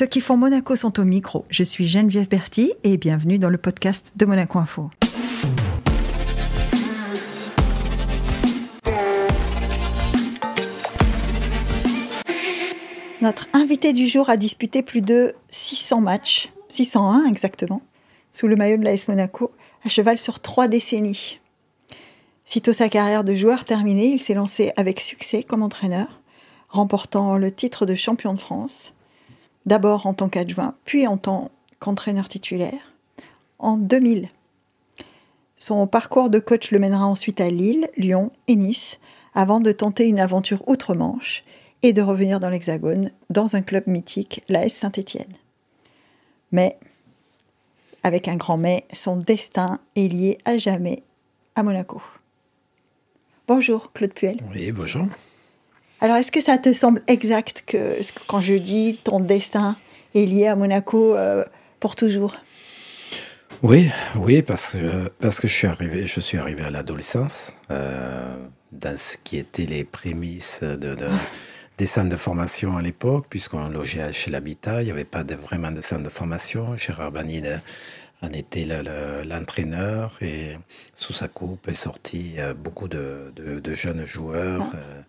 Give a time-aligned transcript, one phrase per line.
[0.00, 1.44] Ceux qui font Monaco sont au micro.
[1.50, 4.90] Je suis Geneviève Berti et bienvenue dans le podcast de Monaco Info.
[13.20, 17.82] Notre invité du jour a disputé plus de 600 matchs, 601 exactement,
[18.32, 19.52] sous le maillot de l'AS Monaco,
[19.84, 21.38] à cheval sur trois décennies.
[22.46, 26.22] Sitôt sa carrière de joueur terminée, il s'est lancé avec succès comme entraîneur,
[26.70, 28.94] remportant le titre de champion de France,
[29.66, 32.94] d'abord en tant qu'adjoint, puis en tant qu'entraîneur titulaire,
[33.58, 34.28] en 2000.
[35.56, 38.96] Son parcours de coach le mènera ensuite à Lille, Lyon et Nice,
[39.34, 41.44] avant de tenter une aventure outre-Manche
[41.82, 45.32] et de revenir dans l'Hexagone, dans un club mythique, l'AS Saint-Étienne.
[46.52, 46.78] Mais,
[48.02, 51.02] avec un grand mais, son destin est lié à jamais
[51.54, 52.02] à Monaco.
[53.46, 54.38] Bonjour Claude Puel.
[54.50, 55.06] Oui, bonjour.
[56.00, 59.76] Alors, est-ce que ça te semble exact que quand je dis ton destin
[60.14, 61.44] est lié à Monaco euh,
[61.78, 62.36] pour toujours?
[63.62, 68.34] Oui, oui, parce que, parce que je suis arrivé, je suis arrivé à l'adolescence, euh,
[68.72, 71.08] dans ce qui était les prémices de, de
[71.80, 75.34] des centres de formation à l'époque, puisqu'on logeait chez l'habitat, il n'y avait pas de,
[75.34, 76.76] vraiment de centre de formation.
[76.76, 77.62] Gérard Banide
[78.20, 78.66] en était
[79.24, 80.58] l'entraîneur et
[80.94, 84.62] sous sa coupe est sorti euh, beaucoup de, de, jeunes joueurs.
[84.74, 84.76] Ah.
[84.76, 85.02] Euh,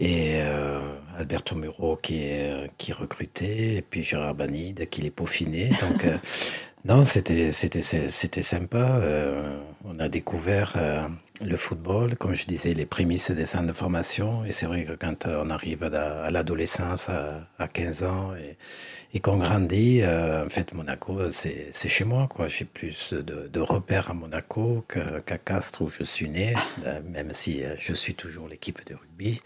[0.00, 0.80] et euh,
[1.16, 5.70] Alberto Muro qui, est, qui recrutait, et puis Gérard Banide qui les peaufinait.
[5.80, 6.04] Donc,
[6.84, 9.00] non, c'était sympa.
[9.84, 10.76] on a découvert
[11.44, 14.44] le football, comme je disais, les prémices des centres de formation.
[14.44, 18.56] Et c'est vrai que quand euh, on arrive à l'adolescence à, 15 ans et,
[19.14, 22.28] et qu'on grandit, euh, en fait, Monaco, c'est chez moi.
[22.46, 27.62] J'ai plus de, repères à Monaco qu'à Castres où je suis né, euh, même si
[27.78, 29.40] je suis toujours l'équipe de rugby.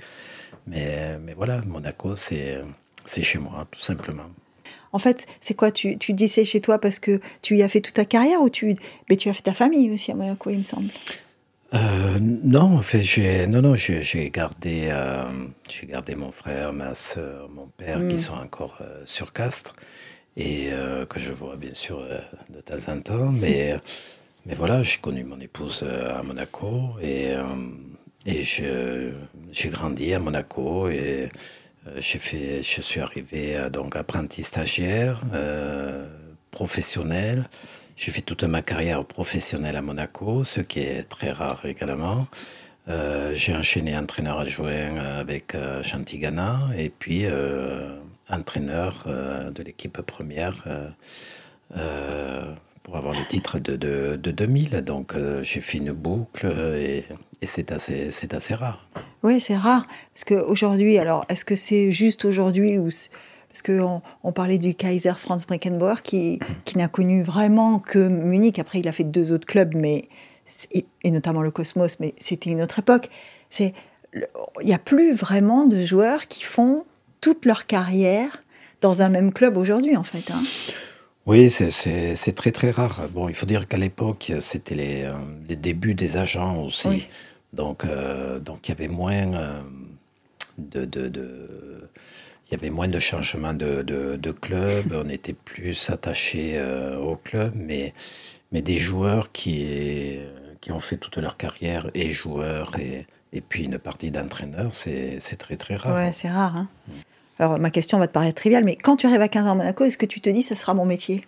[0.67, 2.63] Mais, mais voilà, Monaco, c'est
[3.07, 4.27] chez moi, tout simplement.
[4.93, 7.69] En fait, c'est quoi tu, tu dis c'est chez toi parce que tu y as
[7.69, 8.77] fait toute ta carrière ou tu,
[9.11, 10.91] mais tu as fait ta famille aussi à Monaco, il me semble?
[11.75, 15.25] Euh, non, en fait, j'ai non, non, j'ai gardé, euh,
[15.69, 18.19] j'ai gardé mon frère, ma soeur, mon père qui mm.
[18.19, 19.75] sont encore euh, sur Castres
[20.37, 20.71] et
[21.09, 22.05] que je vois bien sûr
[22.49, 23.31] de temps en temps.
[23.31, 23.77] Mais,
[24.47, 27.35] mais voilà, j'ai connu mon épouse à Monaco et,
[28.27, 31.31] et j'ai grandi à Monaco et
[31.97, 35.21] j'ai fait, je suis arrivé donc apprenti stagiaire,
[36.51, 37.49] professionnel.
[37.97, 42.27] J'ai fait toute ma carrière professionnelle à Monaco, ce qui est très rare également.
[42.89, 47.99] Euh, j'ai enchaîné entraîneur adjoint avec euh, Chantigana et puis euh,
[48.29, 49.07] entraîneur
[49.55, 50.65] de l'équipe première
[52.85, 54.83] pour avoir le titre de, de, de 2000.
[54.83, 57.05] Donc j'ai fait une boucle et,
[57.43, 58.89] et c'est assez, assez rare.
[59.23, 59.87] Oui, c'est rare.
[60.15, 62.91] Parce qu'aujourd'hui, alors est-ce que c'est juste aujourd'hui ou
[63.55, 68.59] parce qu'on on parlait du Kaiser Franz Beckenbauer qui, qui n'a connu vraiment que Munich.
[68.59, 70.09] Après, il a fait deux autres clubs, mais,
[70.73, 73.11] et, notamment le Cosmos, mais c'était une autre époque.
[73.61, 73.73] Il
[74.65, 76.85] n'y a plus vraiment de joueurs qui font
[77.21, 78.43] toute leur carrière
[78.81, 80.33] dans un même club aujourd'hui, en fait.
[80.33, 80.43] Hein.
[81.27, 83.09] Oui, c'est très très rare.
[83.11, 85.13] Bon, il faut dire qu'à l'époque, c'était les, euh,
[85.49, 87.07] les, débuts des agents aussi.
[87.55, 89.61] Donc, euh, donc il y avait moins euh,
[90.59, 91.91] de, de, de
[92.47, 97.17] il y avait moins de changements de, de, club, on était plus attaché euh, au
[97.17, 97.95] club, mais,
[98.53, 100.19] mais des joueurs qui,
[100.61, 105.21] qui ont fait toute leur carrière, et joueurs, et, et puis une partie d'entraîneurs, c'est
[105.39, 105.95] très très rare.
[105.95, 106.57] Ouais, c'est rare.
[106.57, 106.69] Hein.
[106.89, 106.93] Mm.
[107.39, 109.55] Alors ma question va te paraître triviale, mais quand tu arrives à 15 ans à
[109.55, 111.25] Monaco, est-ce que tu te dis ça sera mon métier?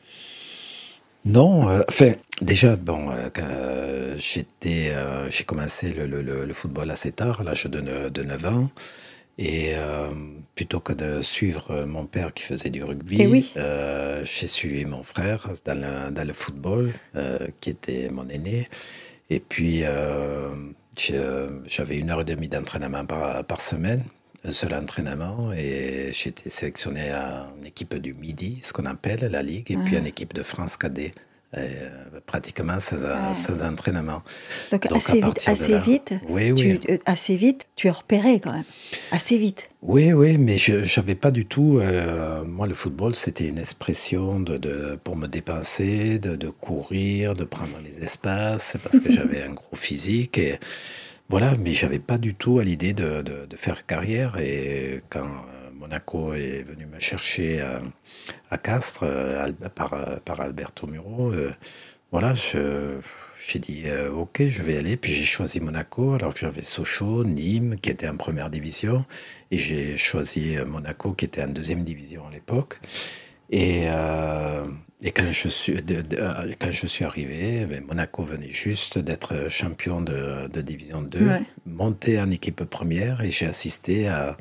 [1.25, 4.93] Non, euh, enfin, déjà, bon, euh, j'étais,
[5.29, 8.71] j'ai commencé le, le, le, football assez tard, à l'âge de, de 9 ans.
[9.39, 10.09] Et euh,
[10.55, 15.03] plutôt que de suivre mon père qui faisait du rugby, eh euh, j'ai suivi mon
[15.03, 18.69] frère dans le, dans le football, euh, qui était mon aîné.
[19.29, 19.83] Et puis,
[21.67, 24.05] j'avais une heure et demie d'entraînement par, par, semaine,
[24.47, 29.71] un seul entraînement, et j'étais sélectionné en équipe du Midi, ce qu'on appelle la Ligue,
[29.71, 31.13] et puis en équipe de France Cadet.
[31.57, 31.89] Euh,
[32.27, 34.23] pratiquement sans, entraînements.
[34.73, 38.65] Donc, assez, vite, assez, vite, oui, tu, euh, assez vite, tu es repéré quand même,
[39.13, 39.71] assez vite.
[39.81, 41.79] Oui, oui, mais je n'avais pas du tout...
[41.81, 47.35] Euh, moi, le football, c'était une expression de, de, pour me dépenser, de, de, courir,
[47.35, 50.39] de prendre les espaces, parce que j'avais un gros physique.
[50.39, 50.59] Et,
[51.29, 54.39] voilà, mais j'avais pas du tout à l'idée de, de, faire carrière.
[54.39, 55.27] Et quand
[55.75, 57.61] Monaco est venu me chercher
[58.51, 59.95] à, Castres euh, par,
[60.25, 61.33] par, Alberto Muro.
[61.33, 61.53] Euh,
[62.13, 64.97] voilà, j'ai dit euh, ok, je vais aller.
[64.97, 69.05] Puis j'ai choisi Monaco, alors j'avais Sochaux, Nîmes, qui était en première division,
[69.51, 72.81] et j'ai choisi Monaco, qui était en deuxième division à l'époque.
[73.51, 74.65] Et, euh,
[75.03, 75.75] et quand, je suis,
[76.59, 81.29] quand je suis arrivé, ben, Monaco venait juste d'être champion de, de Division 2,
[81.67, 84.37] monté en équipe première et j'ai assisté à,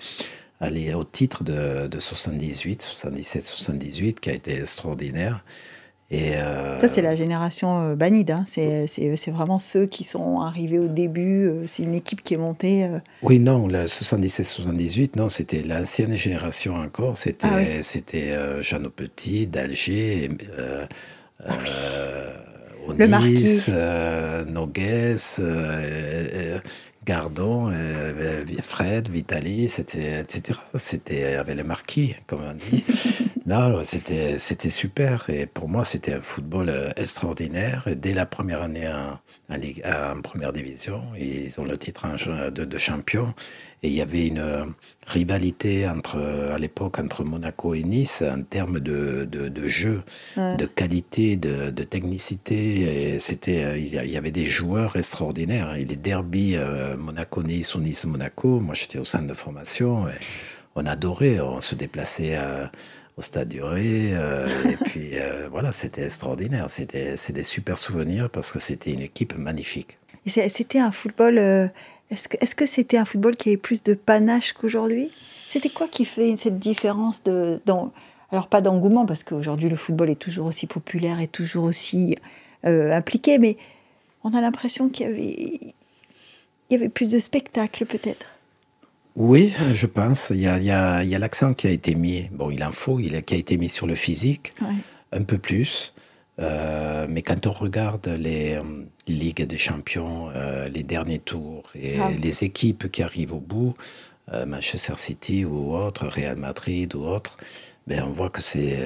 [0.62, 5.44] aller au titre de, de 78, 77, 78, qui a été extraordinaire.
[6.12, 8.32] Et euh, Ça, c'est la génération euh, Banide.
[8.32, 8.46] Hein.
[8.48, 11.48] C'est vraiment ceux qui sont arrivés au début.
[11.48, 12.88] Euh, c'est une équipe qui est montée.
[13.24, 17.18] Oui, non, le 77-78, non, c'était l'ancienne génération encore.
[17.18, 20.30] C'était ah c'était Jeannot Petit, d'Alger,
[21.44, 21.54] ah
[22.88, 23.66] Onis,
[24.52, 25.18] Nogues,
[27.04, 27.72] Gardon,
[28.62, 30.60] Fred, Vitali, etc.
[30.76, 32.84] C'était avec les marquis, comme on dit.
[33.48, 35.30] non, c'était, c'était super.
[35.30, 37.88] Et pour moi, c'était un football euh, extraordinaire.
[37.88, 39.20] Et dès la première année en,
[39.50, 42.08] en, première division, ils ont le titre
[42.50, 43.36] de, de champion.
[43.84, 44.66] Et il y avait une euh,
[45.06, 46.18] rivalité entre,
[46.52, 50.02] à l'époque entre Monaco et Nice en termes de, de, jeu,
[50.38, 53.12] de qualité, de, de technicité.
[53.14, 55.76] Et c'était, euh, il y avait des joueurs extraordinaires.
[55.76, 56.58] Et les derbies
[56.98, 60.08] Monaco-Nice ou Nice-Monaco, moi j'étais au centre de formation.
[60.08, 60.14] Et
[60.74, 62.36] on adorait, on se déplaçait
[63.18, 64.12] au Stade du Ré.
[64.12, 65.12] et puis
[65.50, 66.70] voilà, c'était extraordinaire.
[66.70, 69.98] C'était, c'est des super souvenirs parce que c'était une équipe magnifique.
[70.28, 71.72] C'était un football
[72.12, 75.12] est-ce que c'était un football qui avait plus de panache qu'aujourd'hui?
[75.48, 77.60] C'était quoi qui fait cette différence de,
[78.32, 82.16] alors pas d'engouement, parce qu'aujourd'hui le football est toujours aussi populaire et toujours aussi
[82.66, 83.58] euh, impliqué, mais
[84.24, 85.74] on a l'impression qu'il y avait, il
[86.72, 88.35] y avait plus de spectacle peut-être?
[89.16, 90.32] Oui, je pense.
[90.32, 93.22] Il y a, a, l'accent qui a été mis, bon, il en faut, il a,
[93.22, 94.54] qui a été mis sur le physique,
[95.12, 95.94] un peu plus.
[96.40, 98.64] Euh, mais quand on regarde les, euh,
[99.08, 102.10] Ligues des Champions, euh, les derniers tours et ah.
[102.22, 103.74] les équipes qui arrivent au bout,
[104.48, 107.38] Manchester City ou autre, Real Madrid ou autre,
[107.88, 108.80] ben on voit que c'est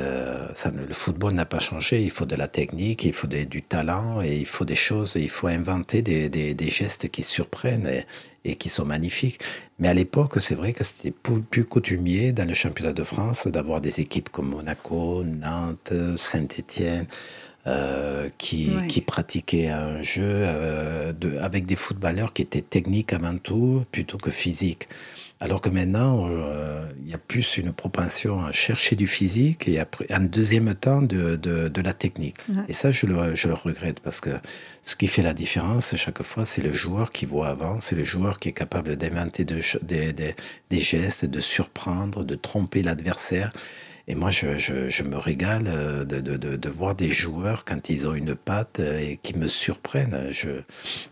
[0.54, 2.02] ça le football n'a pas changé.
[2.02, 5.30] Il faut de la technique, il faut du talent et il faut des choses, il
[5.30, 8.06] faut inventer des, des, des gestes qui surprennent et,
[8.44, 9.40] et, qui sont magnifiques.
[9.80, 13.80] Mais à l'époque, c'est vrai que c'était plus coutumier dans le championnat de France d'avoir
[13.80, 17.08] des équipes comme Monaco, Nantes, Saint-Étienne.
[17.68, 23.38] Euh, qui, qui, pratiquaient un jeu euh, de, avec des footballeurs qui étaient techniques avant
[23.38, 24.88] tout plutôt que physiques.
[25.42, 29.80] Alors que maintenant, euh, il y a plus une propension à chercher du physique et
[29.80, 32.36] après, un deuxième temps de, de, de la technique.
[32.68, 34.32] Et ça, je le, je le, regrette parce que
[34.84, 38.04] ce qui fait la différence chaque fois, c'est le joueur qui voit avant, c'est le
[38.04, 40.36] joueur qui est capable d'inventer des, des,
[40.70, 43.52] des gestes, de surprendre, de tromper l'adversaire.
[44.12, 48.08] Et moi, je, je, me régale euh, de, de, de, voir des joueurs quand ils
[48.08, 50.30] ont une patte euh, et qui me surprennent.
[50.32, 50.50] Je,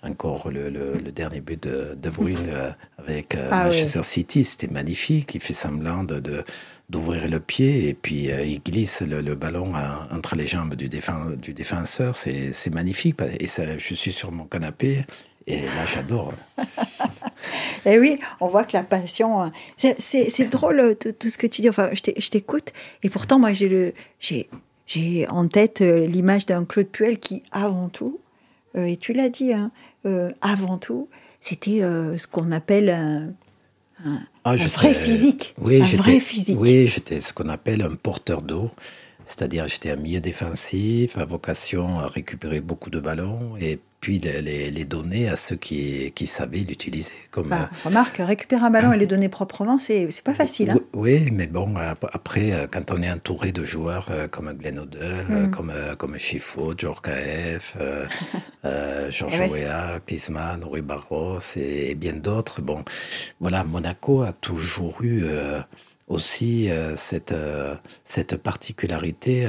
[0.01, 5.35] encore le, le, dernier but de, de Bruyne euh, avec ah Manchester City, c'était magnifique.
[5.35, 6.43] Il fait semblant de,
[6.89, 9.73] d'ouvrir le pied et puis il glisse le, ballon
[10.09, 12.15] entre les jambes du, du défenseur.
[12.15, 13.19] C'est, c'est magnifique.
[13.39, 15.05] Et ça, je suis sur mon canapé
[15.45, 16.33] et là, j'adore.
[17.85, 19.43] et eh oui, on voit que la passion.
[19.43, 21.69] Euh, c'est drôle euh, tout, ce que tu dis.
[21.69, 22.73] Enfin, je t'écoute.
[23.03, 28.19] Et pourtant, moi, j'ai en tête euh, l'image d'un Claude Puel qui, avant tout,
[28.75, 29.71] et tu l'as dit, hein,
[30.41, 31.09] avant tout,
[31.41, 35.55] c'était ce qu'on appelle un, ah, vrai physique.
[35.57, 36.59] Oui, un vrai physique.
[36.59, 38.69] Oui, j'étais ce qu'on appelle un porteur d'eau.
[39.25, 44.71] C'est-à-dire, j'étais un milieu défensif, à vocation à récupérer beaucoup de ballons et puis les,
[44.71, 47.13] les, donner à ceux qui, qui savaient l'utiliser.
[47.31, 50.71] Comme, bah, remarque, récupérer un ballon et les donner proprement, c'est pas facile.
[50.71, 50.79] Hein.
[50.93, 55.25] oui, mais bon, après, euh, quand on est entouré de joueurs euh, comme Glenn Odell,
[55.27, 55.51] mm.
[55.51, 57.77] comme, euh, comme Chifo, George KF,
[58.65, 62.83] euh, Georges eh Weah, Klinsmann, Rui Barros et, bien d'autres, bon,
[63.39, 65.25] voilà, Monaco a toujours eu
[66.07, 67.33] aussi cette,
[68.03, 69.47] cette particularité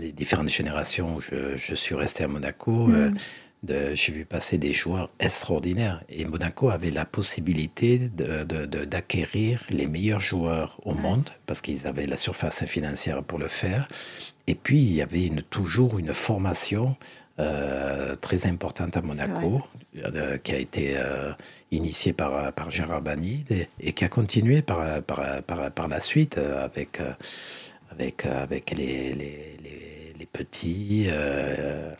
[0.00, 3.94] les différentes générations où je, suis resté à Monaco, euh, mm.
[3.94, 6.02] j'ai vu passer des joueurs extraordinaires.
[6.08, 12.06] Et Monaco avait la possibilité d'acquérir de, les meilleurs joueurs au monde, parce qu'ils avaient
[12.06, 13.88] la surface financière pour le faire.
[14.46, 16.96] Et puis, il y avait une, toujours une formation
[17.38, 19.62] euh, très importante à Monaco,
[19.96, 20.96] euh, qui a été
[21.70, 26.38] initiée par, par Gérard Banide et, qui a continué par, par, par, par la suite
[26.38, 27.00] avec
[27.98, 29.56] avec, euh, avec les, les,
[30.34, 31.92] les, petits, euh,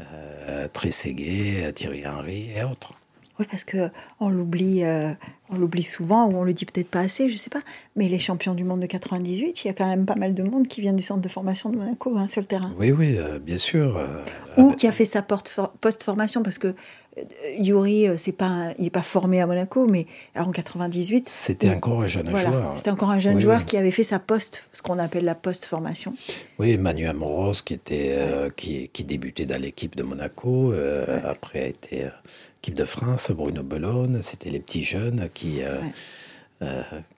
[0.00, 2.92] euh, Trezeguet, Thierry Henry et autres.
[3.40, 3.90] Oui, parce que
[4.20, 5.12] on l'oublie, euh,
[5.50, 7.62] on l'oublie souvent ou on le dit peut-être pas assez, je sais pas.
[7.96, 10.44] Mais les champions du monde de 98, il y a quand même pas mal de
[10.44, 12.72] monde qui vient du centre de formation de Monaco hein, sur le terrain.
[12.78, 14.00] Oui, oui, bien sûr.
[14.56, 16.76] ou qui a fait sa post-formation, parce que
[17.58, 20.06] Yuri, c'est pas il n'est pas formé à Monaco, mais
[20.36, 21.28] en 98.
[21.28, 22.72] C'était encore un jeune joueur.
[22.76, 26.14] C'était encore un jeune joueur qui avait fait sa poste, ce qu'on appelle la post-formation.
[26.58, 28.16] Oui, Manu Amoros, qui, était,
[28.56, 30.72] qui, qui, débutait dans l'équipe de Monaco,
[31.24, 32.08] après a été
[32.60, 35.60] équipe de France, Bruno Bellone, c'était les petits jeunes qui,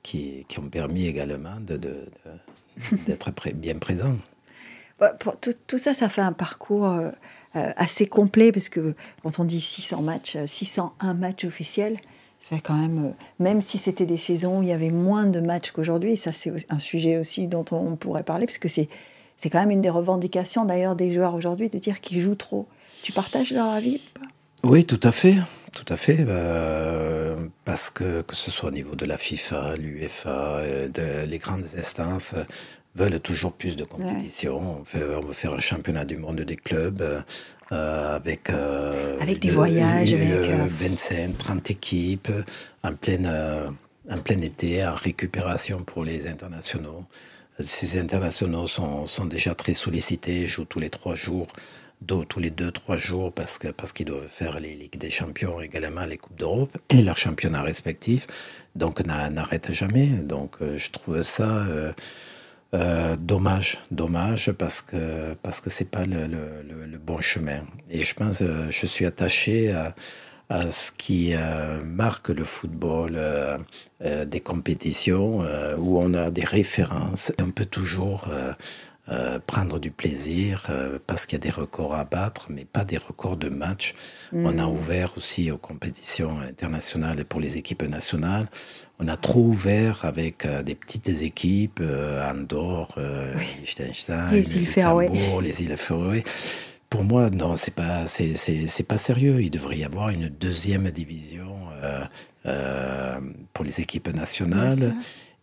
[0.02, 1.94] qui, qui, ont permis également de, de,
[3.06, 4.16] d'être bien présents.
[5.20, 7.10] Pour tout, tout, ça, ça fait un parcours euh,
[7.56, 11.96] assez complet, parce que quand on dit 600 matchs, 601 euh, matchs officiels,
[12.38, 15.40] c'est quand même, euh, même si c'était des saisons où il y avait moins de
[15.40, 18.88] matchs qu'aujourd'hui, ça c'est un sujet aussi dont on pourrait parler, parce que c'est,
[19.36, 22.66] c'est quand même une des revendications d'ailleurs des joueurs aujourd'hui de dire qu'ils jouent trop.
[23.02, 24.00] Tu partages leur avis
[24.64, 25.36] Oui, tout à fait.
[25.72, 26.24] Tout à fait,
[27.66, 30.62] parce que que ce soit au niveau de la FIFA, l'UEFA,
[31.26, 32.34] les grandes instances,
[32.96, 34.80] veulent toujours plus de compétition.
[34.80, 37.22] On, veut faire un championnat du monde des clubs
[37.72, 42.32] euh, avec, euh, avec des voyages, avec 25, euh, 30 équipes
[42.82, 43.66] en plein,
[44.10, 47.04] en plein été, en récupération pour les internationaux.
[47.58, 51.48] Ces internationaux sont, sont déjà très sollicités, jouent tous les trois jours
[52.28, 55.60] tous les deux, trois jours parce qu'ils parce qu'ils doivent faire les Ligues des Champions,
[55.60, 58.26] également les Coupes d'Europe et leurs championnats respectifs.
[58.74, 60.06] Donc, n'arrête jamais.
[60.06, 61.92] Donc, je trouve ça euh,
[62.72, 67.60] dommage, dommage parce que parce que c'est pas le, le, bon chemin.
[67.90, 69.94] Et je pense, euh, je suis attaché à,
[70.48, 73.18] à ce qui euh, marque le football
[74.00, 75.40] des compétitions
[75.78, 77.32] où on a des références.
[77.40, 78.28] On peut toujours
[79.08, 82.84] euh, prendre du plaisir euh, parce qu'il y a des records à battre, mais pas
[82.84, 83.94] des records de match.
[84.32, 84.68] On a hmm.
[84.68, 88.48] ouvert aussi aux compétitions internationales et pour les équipes nationales.
[88.98, 91.82] On a trop ouvert avec euh, des petites équipes,
[92.30, 92.98] Andorre,
[93.60, 95.10] Liechtenstein, les îles Féroé.
[95.42, 96.24] Les îles Féroé.
[96.88, 99.42] Pour moi, non, c'est pas, c'est, pas sérieux.
[99.42, 101.52] Il devrait y avoir une deuxième division
[103.52, 104.94] pour les équipes nationales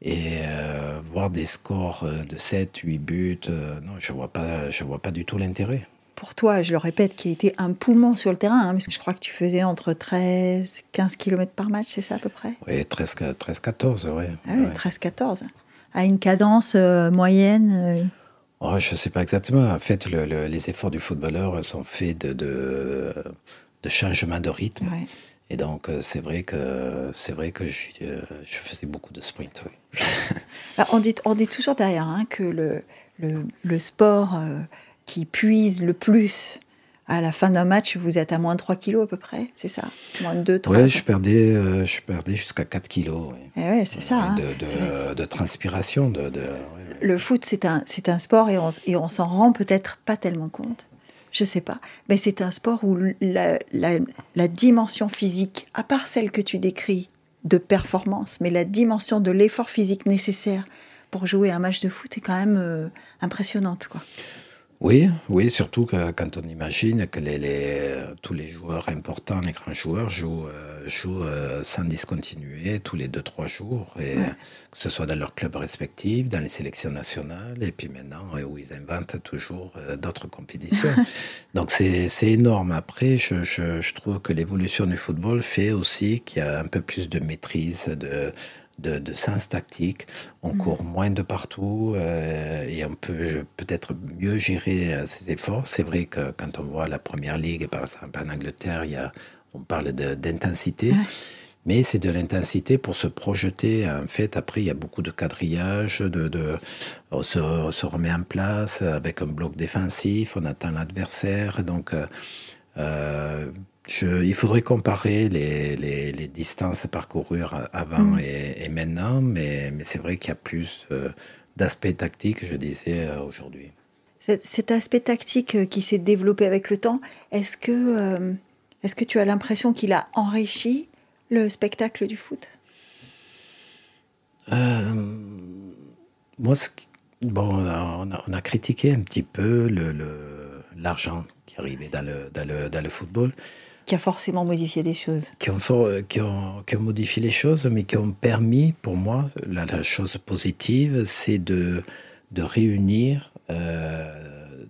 [0.04, 4.28] et euh, voir des scores euh, de 7, 8 buts, euh, non, je ne vois,
[4.28, 5.88] pas, je vois pas du tout l'intérêt.
[6.24, 8.86] Pour toi, je le répète, qui a été un poumon sur le terrain, hein, parce
[8.86, 12.18] que je crois que tu faisais entre 13 15 km par match, c'est ça à
[12.18, 12.54] peu près?
[12.66, 14.24] Oui, 13-14, oui.
[14.48, 15.42] Ah oui, 13-14.
[15.94, 18.10] À une cadence moyenne
[18.62, 19.70] oh, Je ne sais pas exactement.
[19.70, 23.14] En fait, les efforts du footballeur sont faits de, de,
[23.84, 24.88] de changement de rythme.
[25.50, 29.66] Et donc, c'est vrai que, c'est vrai que je, je, faisais beaucoup de sprint.
[29.66, 30.06] Oui.
[30.94, 32.86] on, dit, on dit toujours derrière hein, que le,
[33.20, 34.62] le, le sport euh,
[35.06, 36.60] qui puise le plus
[37.08, 39.50] à la fin d'un match, vous êtes à moins de 3 kilos à peu près,
[39.56, 39.84] c'est ça?
[40.22, 43.34] Moins de 2, 3 Oui, je perdais, euh, je perdais jusqu'à 4 kilos.
[43.58, 44.20] Eh ouais, c'est ça.
[44.20, 44.36] Hein.
[44.36, 46.10] De, de, transpiration.
[46.10, 46.32] De,
[47.02, 50.50] Le foot, c'est un, un sport et on, et on s'en rend peut-être pas tellement
[50.50, 50.88] compte.
[51.32, 51.80] Je sais pas.
[52.10, 54.00] Mais c'est un sport où la, la,
[54.36, 57.10] la dimension physique, à part celle que tu décris,
[57.44, 60.64] de performance, mais la dimension de l'effort physique nécessaire
[61.12, 62.88] pour jouer un match de foot est quand même euh,
[63.22, 63.88] impressionnante.
[63.88, 64.02] Quoi.
[64.84, 69.74] Oui, oui, surtout que, quand on imagine que les, tous les joueurs importants, les grands
[69.74, 75.06] joueurs, jouent, euh, jouent euh, sans discontinuer tous les 2-3 jours, et, que ce soit
[75.06, 79.72] dans leurs clubs respectifs, dans les sélections nationales, et puis maintenant où ils inventent toujours
[79.78, 80.94] euh, d'autres compétitions.
[81.54, 82.74] Donc c'est énorme.
[82.74, 86.68] Après, je, je, je trouve que l'évolution du football fait aussi qu'il y a un
[86.68, 88.34] peu plus de maîtrise de
[88.80, 90.08] de, sens tactique.
[90.42, 90.58] On mm.
[90.58, 95.68] court moins de partout euh, et on peut peut-être mieux gérer euh, ses efforts.
[95.68, 98.96] C'est vrai que quand on voit la première ligue, par exemple en Angleterre, il y
[98.96, 99.12] a,
[99.54, 100.94] on parle d'intensité.
[101.66, 103.90] Mais c'est de l'intensité pour se projeter.
[103.90, 106.58] En fait, après, il y a beaucoup de quadrillage, de, de
[107.12, 111.64] on, se, remet en place avec un bloc défensif, on attend l'adversaire.
[111.64, 111.94] Donc,
[112.78, 113.52] euh,
[113.88, 118.20] il faudrait comparer les, les, distances parcourues avant mm.
[118.20, 121.10] et, maintenant, mais, mais c'est vrai qu'il y a plus euh,
[121.58, 123.72] d'aspects tactiques, je disais, euh, aujourd'hui.
[124.20, 128.34] Cet, aspect tactique euh, qui s'est développé avec le temps, est-ce que,
[128.84, 130.88] est-ce que tu as l'impression qu'il a enrichi
[131.30, 132.48] le spectacle du foot?
[136.40, 136.54] Moi,
[137.22, 139.68] bon, on a, critiqué un petit peu
[140.78, 143.34] l'argent le, qui arrivait dans le, dans le, dans le football
[143.86, 145.32] qui a forcément modifié des choses.
[145.40, 145.58] Qui ont,
[146.08, 150.18] qui ont, qui ont modifié les choses, mais qui ont permis, pour moi, la, chose
[150.18, 151.84] positive, c'est de,
[152.32, 154.20] de réunir euh,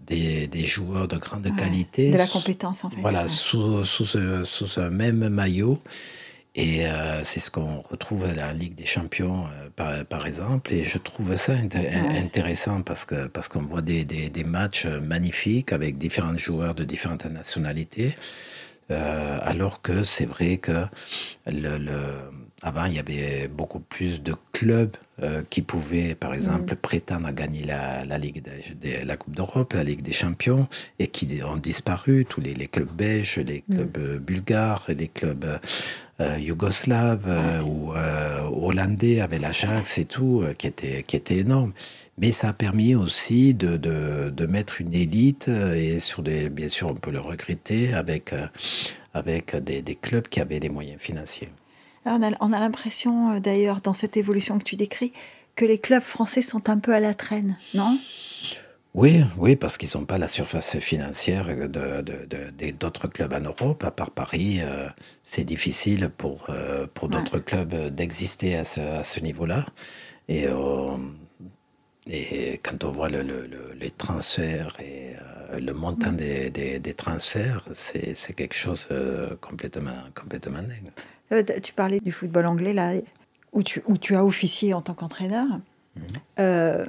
[0.07, 2.11] des, des, joueurs de grande qualité.
[2.11, 3.01] De la compétence, en fait.
[3.01, 5.79] Voilà, sous, sous, un même maillot.
[6.55, 10.71] Et euh, c'est ce qu'on retrouve à la Ligue des Champions, euh, par, par, exemple.
[10.73, 15.71] Et je trouve ça intéressant parce qu'on parce qu'on voit des, des, des, matchs magnifiques
[15.71, 18.13] avec différents joueurs de différentes nationalités
[18.91, 20.85] Euh, alors que c'est vrai que
[21.47, 21.77] le,
[22.61, 27.33] avant, il y avait beaucoup plus de clubs euh, qui pouvaient, par exemple, prétendre à
[27.33, 30.67] gagner la, la Ligue de, la Coupe d'Europe, la Ligue des Champions,
[30.99, 32.25] et qui ont disparu.
[32.27, 35.59] Tous les, les clubs belges, les clubs euh, bulgares, les clubs
[36.37, 37.27] yougoslaves
[37.65, 41.73] ou hollandais avec l'Ajax et tout, qui étaient qui était énormes.
[42.17, 46.67] Mais ça a permis aussi de, de, de, mettre une élite, et sur des, bien
[46.67, 48.35] sûr, on peut le regretter, avec,
[49.13, 51.49] avec des, des clubs qui avaient des moyens financiers.
[52.05, 55.11] on a, on a l'impression, d'ailleurs, dans cette évolution que tu décris,
[55.55, 57.97] que les clubs français sont un peu à la traîne, non?
[58.95, 61.47] Oui, oui, parce qu'ils n'ont pas la surface financière
[62.79, 63.83] d'autres clubs en Europe.
[63.83, 64.61] À part Paris,
[65.23, 66.47] c'est difficile pour,
[66.93, 69.65] pour d'autres clubs d'exister à ce, à ce niveau-là.
[70.27, 70.45] Et
[72.07, 73.47] et quand on voit le, le,
[73.79, 75.13] les transferts et
[75.51, 80.91] euh, le montant des, des, des transferts, c'est quelque chose euh, complètement, complètement dingue.
[81.31, 82.93] Euh, tu parlais du football anglais, là,
[83.53, 85.47] où tu, où tu as officié en tant qu'entraîneur.
[85.95, 86.85] Mm.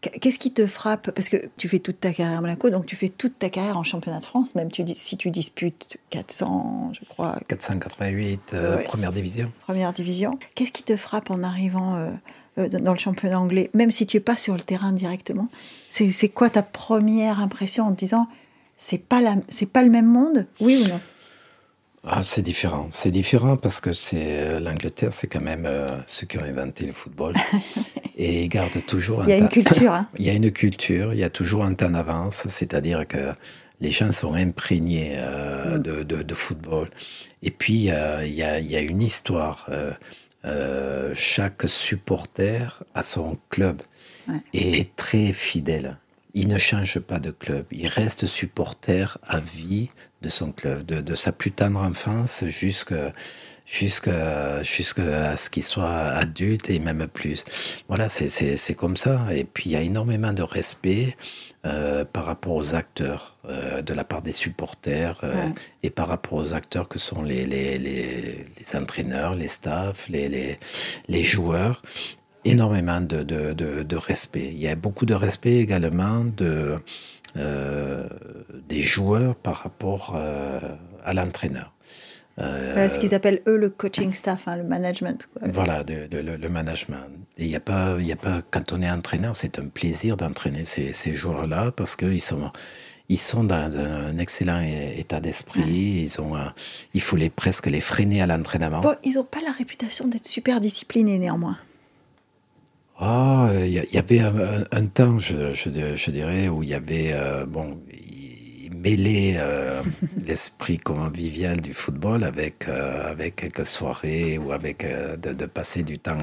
[0.00, 1.10] Qu'est-ce qui te frappe?
[1.10, 3.76] Parce que tu fais toute ta carrière à Monaco, donc tu fais toute ta carrière
[3.76, 7.38] en championnat de France, même tu, si tu disputes 400, je crois.
[7.48, 9.52] 488, première division.
[9.60, 10.38] Première division.
[10.54, 12.10] Qu'est-ce qui te frappe en arrivant euh,
[12.68, 15.48] dans le championnat anglais, même si tu n'es pas sur le terrain directement
[15.90, 18.26] C'est quoi ta première impression en te disant
[18.76, 19.36] c'est pas, la,
[19.72, 21.00] pas le même monde, oui ou non?
[22.02, 22.88] Ah, c'est différent.
[22.90, 26.86] C'est différent parce que c'est euh, l'Angleterre, c'est quand même euh, ceux qui ont inventé
[26.86, 27.34] le football.
[28.20, 29.92] et ils gardent toujours un Il y a une culture.
[29.92, 30.08] Hein.
[30.18, 33.32] il y a une culture, il y a toujours un temps d'avance, c'est-à-dire que
[33.80, 35.78] les gens sont imprégnés mm.
[35.78, 36.88] de, de, football.
[37.42, 39.68] Et puis, il y a, il y a une histoire.
[40.44, 43.82] Euh, chaque supporter a son club
[44.54, 45.98] et est très fidèle.
[46.32, 47.66] Il ne change pas de club.
[47.72, 49.90] Il reste supporter à vie
[50.22, 53.12] de son club, de, sa plus tendre enfance jusqu'à
[53.66, 57.44] jusqu'à ce qu'il soit adulte et même plus.
[57.88, 59.26] Voilà, c'est comme ça.
[59.32, 61.16] Et puis il y a énormément de respect.
[61.66, 65.46] Euh, par rapport aux acteurs, euh, de la part des supporters euh,
[65.82, 70.56] et par rapport aux acteurs que sont les, les, les, les entraîneurs, les staffs, les,
[71.06, 71.82] les, joueurs.
[72.46, 74.48] Énormément de, de, de, respect.
[74.50, 76.78] Il y a beaucoup de respect également de,
[77.34, 81.74] des joueurs par rapport à l'entraîneur.
[82.40, 85.28] Euh, ce qu'ils appellent eux le coaching staff, hein, le management.
[85.42, 87.04] Voilà, de, le, management.
[87.38, 90.64] Il n'y a pas, il a pas, quand on est entraîneur, c'est un plaisir d'entraîner
[90.64, 92.50] ces, ces joueurs-là parce qu'ils sont,
[93.08, 96.04] ils sont dans un excellent état d'esprit.
[96.04, 96.34] Ils ont,
[96.94, 98.80] il faut les, presque les freiner à l'entraînement.
[98.80, 101.58] Bon, ils n'ont pas la réputation d'être super disciplinés néanmoins.
[103.02, 107.80] Ah, il y, avait un, temps, je, je, dirais, où il y avait, euh, bon,
[108.80, 109.82] mêler euh,
[110.26, 115.98] l'esprit convivial du football avec, euh, avec quelques soirées ou avec euh, de, passer du
[115.98, 116.18] temps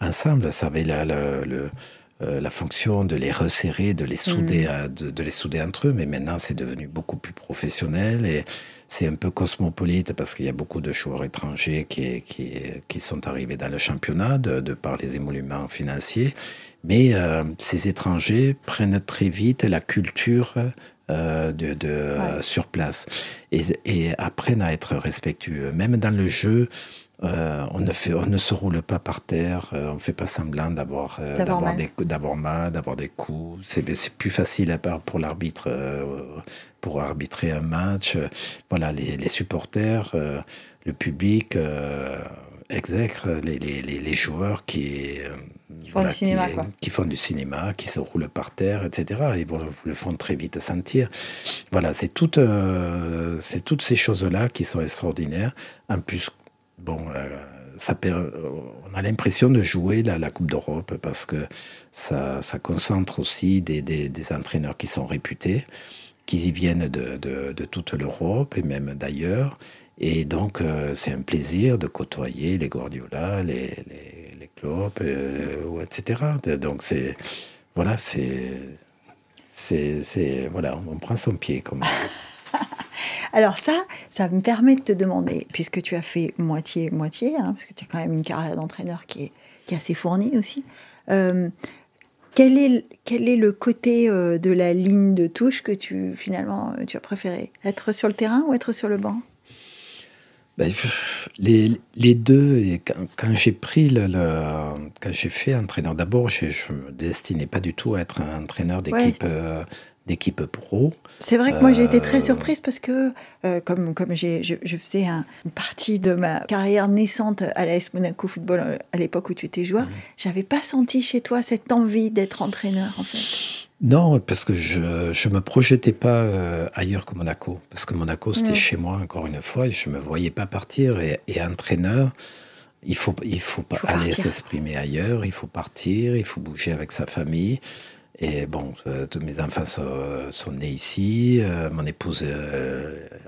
[0.00, 0.52] ensemble.
[0.52, 5.10] Ça avait la, la fonction de les resserrer, de les, souder, mm.
[5.10, 8.44] de, les souder entre eux, mais maintenant c'est devenu beaucoup plus professionnel et
[8.86, 12.52] c'est un peu cosmopolite parce qu'il y a beaucoup de joueurs étrangers qui, qui,
[12.86, 16.34] qui sont arrivés dans le championnat de, de par les émoluments financiers.
[16.86, 17.14] Mais
[17.58, 20.54] ces étrangers prennent très vite la culture
[21.10, 23.04] euh, de, de sur place
[23.52, 25.70] et, et, apprennent à être respectueux.
[25.70, 26.70] Même dans le jeu,
[27.22, 30.14] euh, on, ne fait, on ne se roule pas par terre, euh, on ne fait
[30.14, 33.60] pas semblant d'avoir d'avoir des d'avoir mal, d'avoir des coups.
[33.68, 35.68] C'est plus facile à part pour l'arbitre
[36.80, 38.16] pour arbitrer un match.
[38.70, 40.16] Voilà, les, les supporters,
[40.86, 41.58] le public
[42.70, 45.18] exècre les, les, les, joueurs qui
[45.82, 49.22] qui font, du cinéma, qui, qui font du cinéma, qui se roulent par terre, etc.
[49.36, 51.08] Ils vont, le font très vite sentir.
[51.72, 55.54] Voilà, c'est euh, c'est toutes ces choses-là qui sont extraordinaires.
[55.88, 56.30] En plus,
[56.78, 57.28] bon, euh,
[57.76, 61.46] ça on a l'impression de jouer la, la Coupe d'Europe parce que
[61.92, 65.64] ça, ça concentre aussi des, des, des, entraîneurs qui sont réputés,
[66.26, 69.58] qui y viennent de, de, de toute l'Europe et même d'ailleurs.
[69.98, 74.23] Et donc, euh, c'est un plaisir de côtoyer les Guardiola, les, les
[74.64, 76.22] euh, etc.
[76.58, 77.16] Donc c'est
[77.74, 78.60] voilà, c'est
[79.48, 81.84] c'est voilà, on prend son pied comme.
[83.32, 87.52] Alors ça, ça me permet de te demander, puisque tu as fait moitié moitié, hein,
[87.52, 89.32] parce que tu as quand même une carrière d'entraîneur qui est,
[89.66, 90.64] qui est assez fournie aussi.
[91.10, 91.48] Euh,
[92.34, 96.72] quel est, quel est le côté euh, de la ligne de touche que tu finalement
[96.86, 97.52] tu as préféré?
[97.64, 99.20] Être sur le terrain ou être sur le banc?
[100.56, 100.70] Ben,
[101.38, 102.80] les, les, deux, et
[103.16, 104.06] quand, j'ai pris le,
[105.00, 108.42] quand j'ai fait entraîneur, d'abord, je ne me destinais pas du tout à être un
[108.42, 109.64] entraîneur d'équipe euh,
[110.06, 110.92] d'équipe pro.
[111.18, 113.10] C'est vrai que moi j'ai été très surprise parce que
[113.60, 118.78] comme, comme je, je, faisais une partie de ma carrière naissante à l'AS Monaco Football
[118.92, 119.88] à l'époque où tu étais joueur,
[120.18, 123.63] j'avais pas senti chez toi cette envie d'être entraîneur en fait.
[123.80, 127.60] Non, parce que je ne me projetais pas euh, ailleurs que Monaco.
[127.70, 130.46] Parce que Monaco, c'était chez moi, encore une fois, et je ne me voyais pas
[130.46, 131.00] partir.
[131.00, 132.12] Et, et entraîneur,
[132.84, 136.92] il faut, il faut pas aller s'exprimer ailleurs, il faut partir, il faut bouger avec
[136.92, 137.60] sa famille.
[138.20, 141.40] Et bon, euh, tous mes enfants sont, nés ici.
[141.42, 142.24] Euh, mon épouse,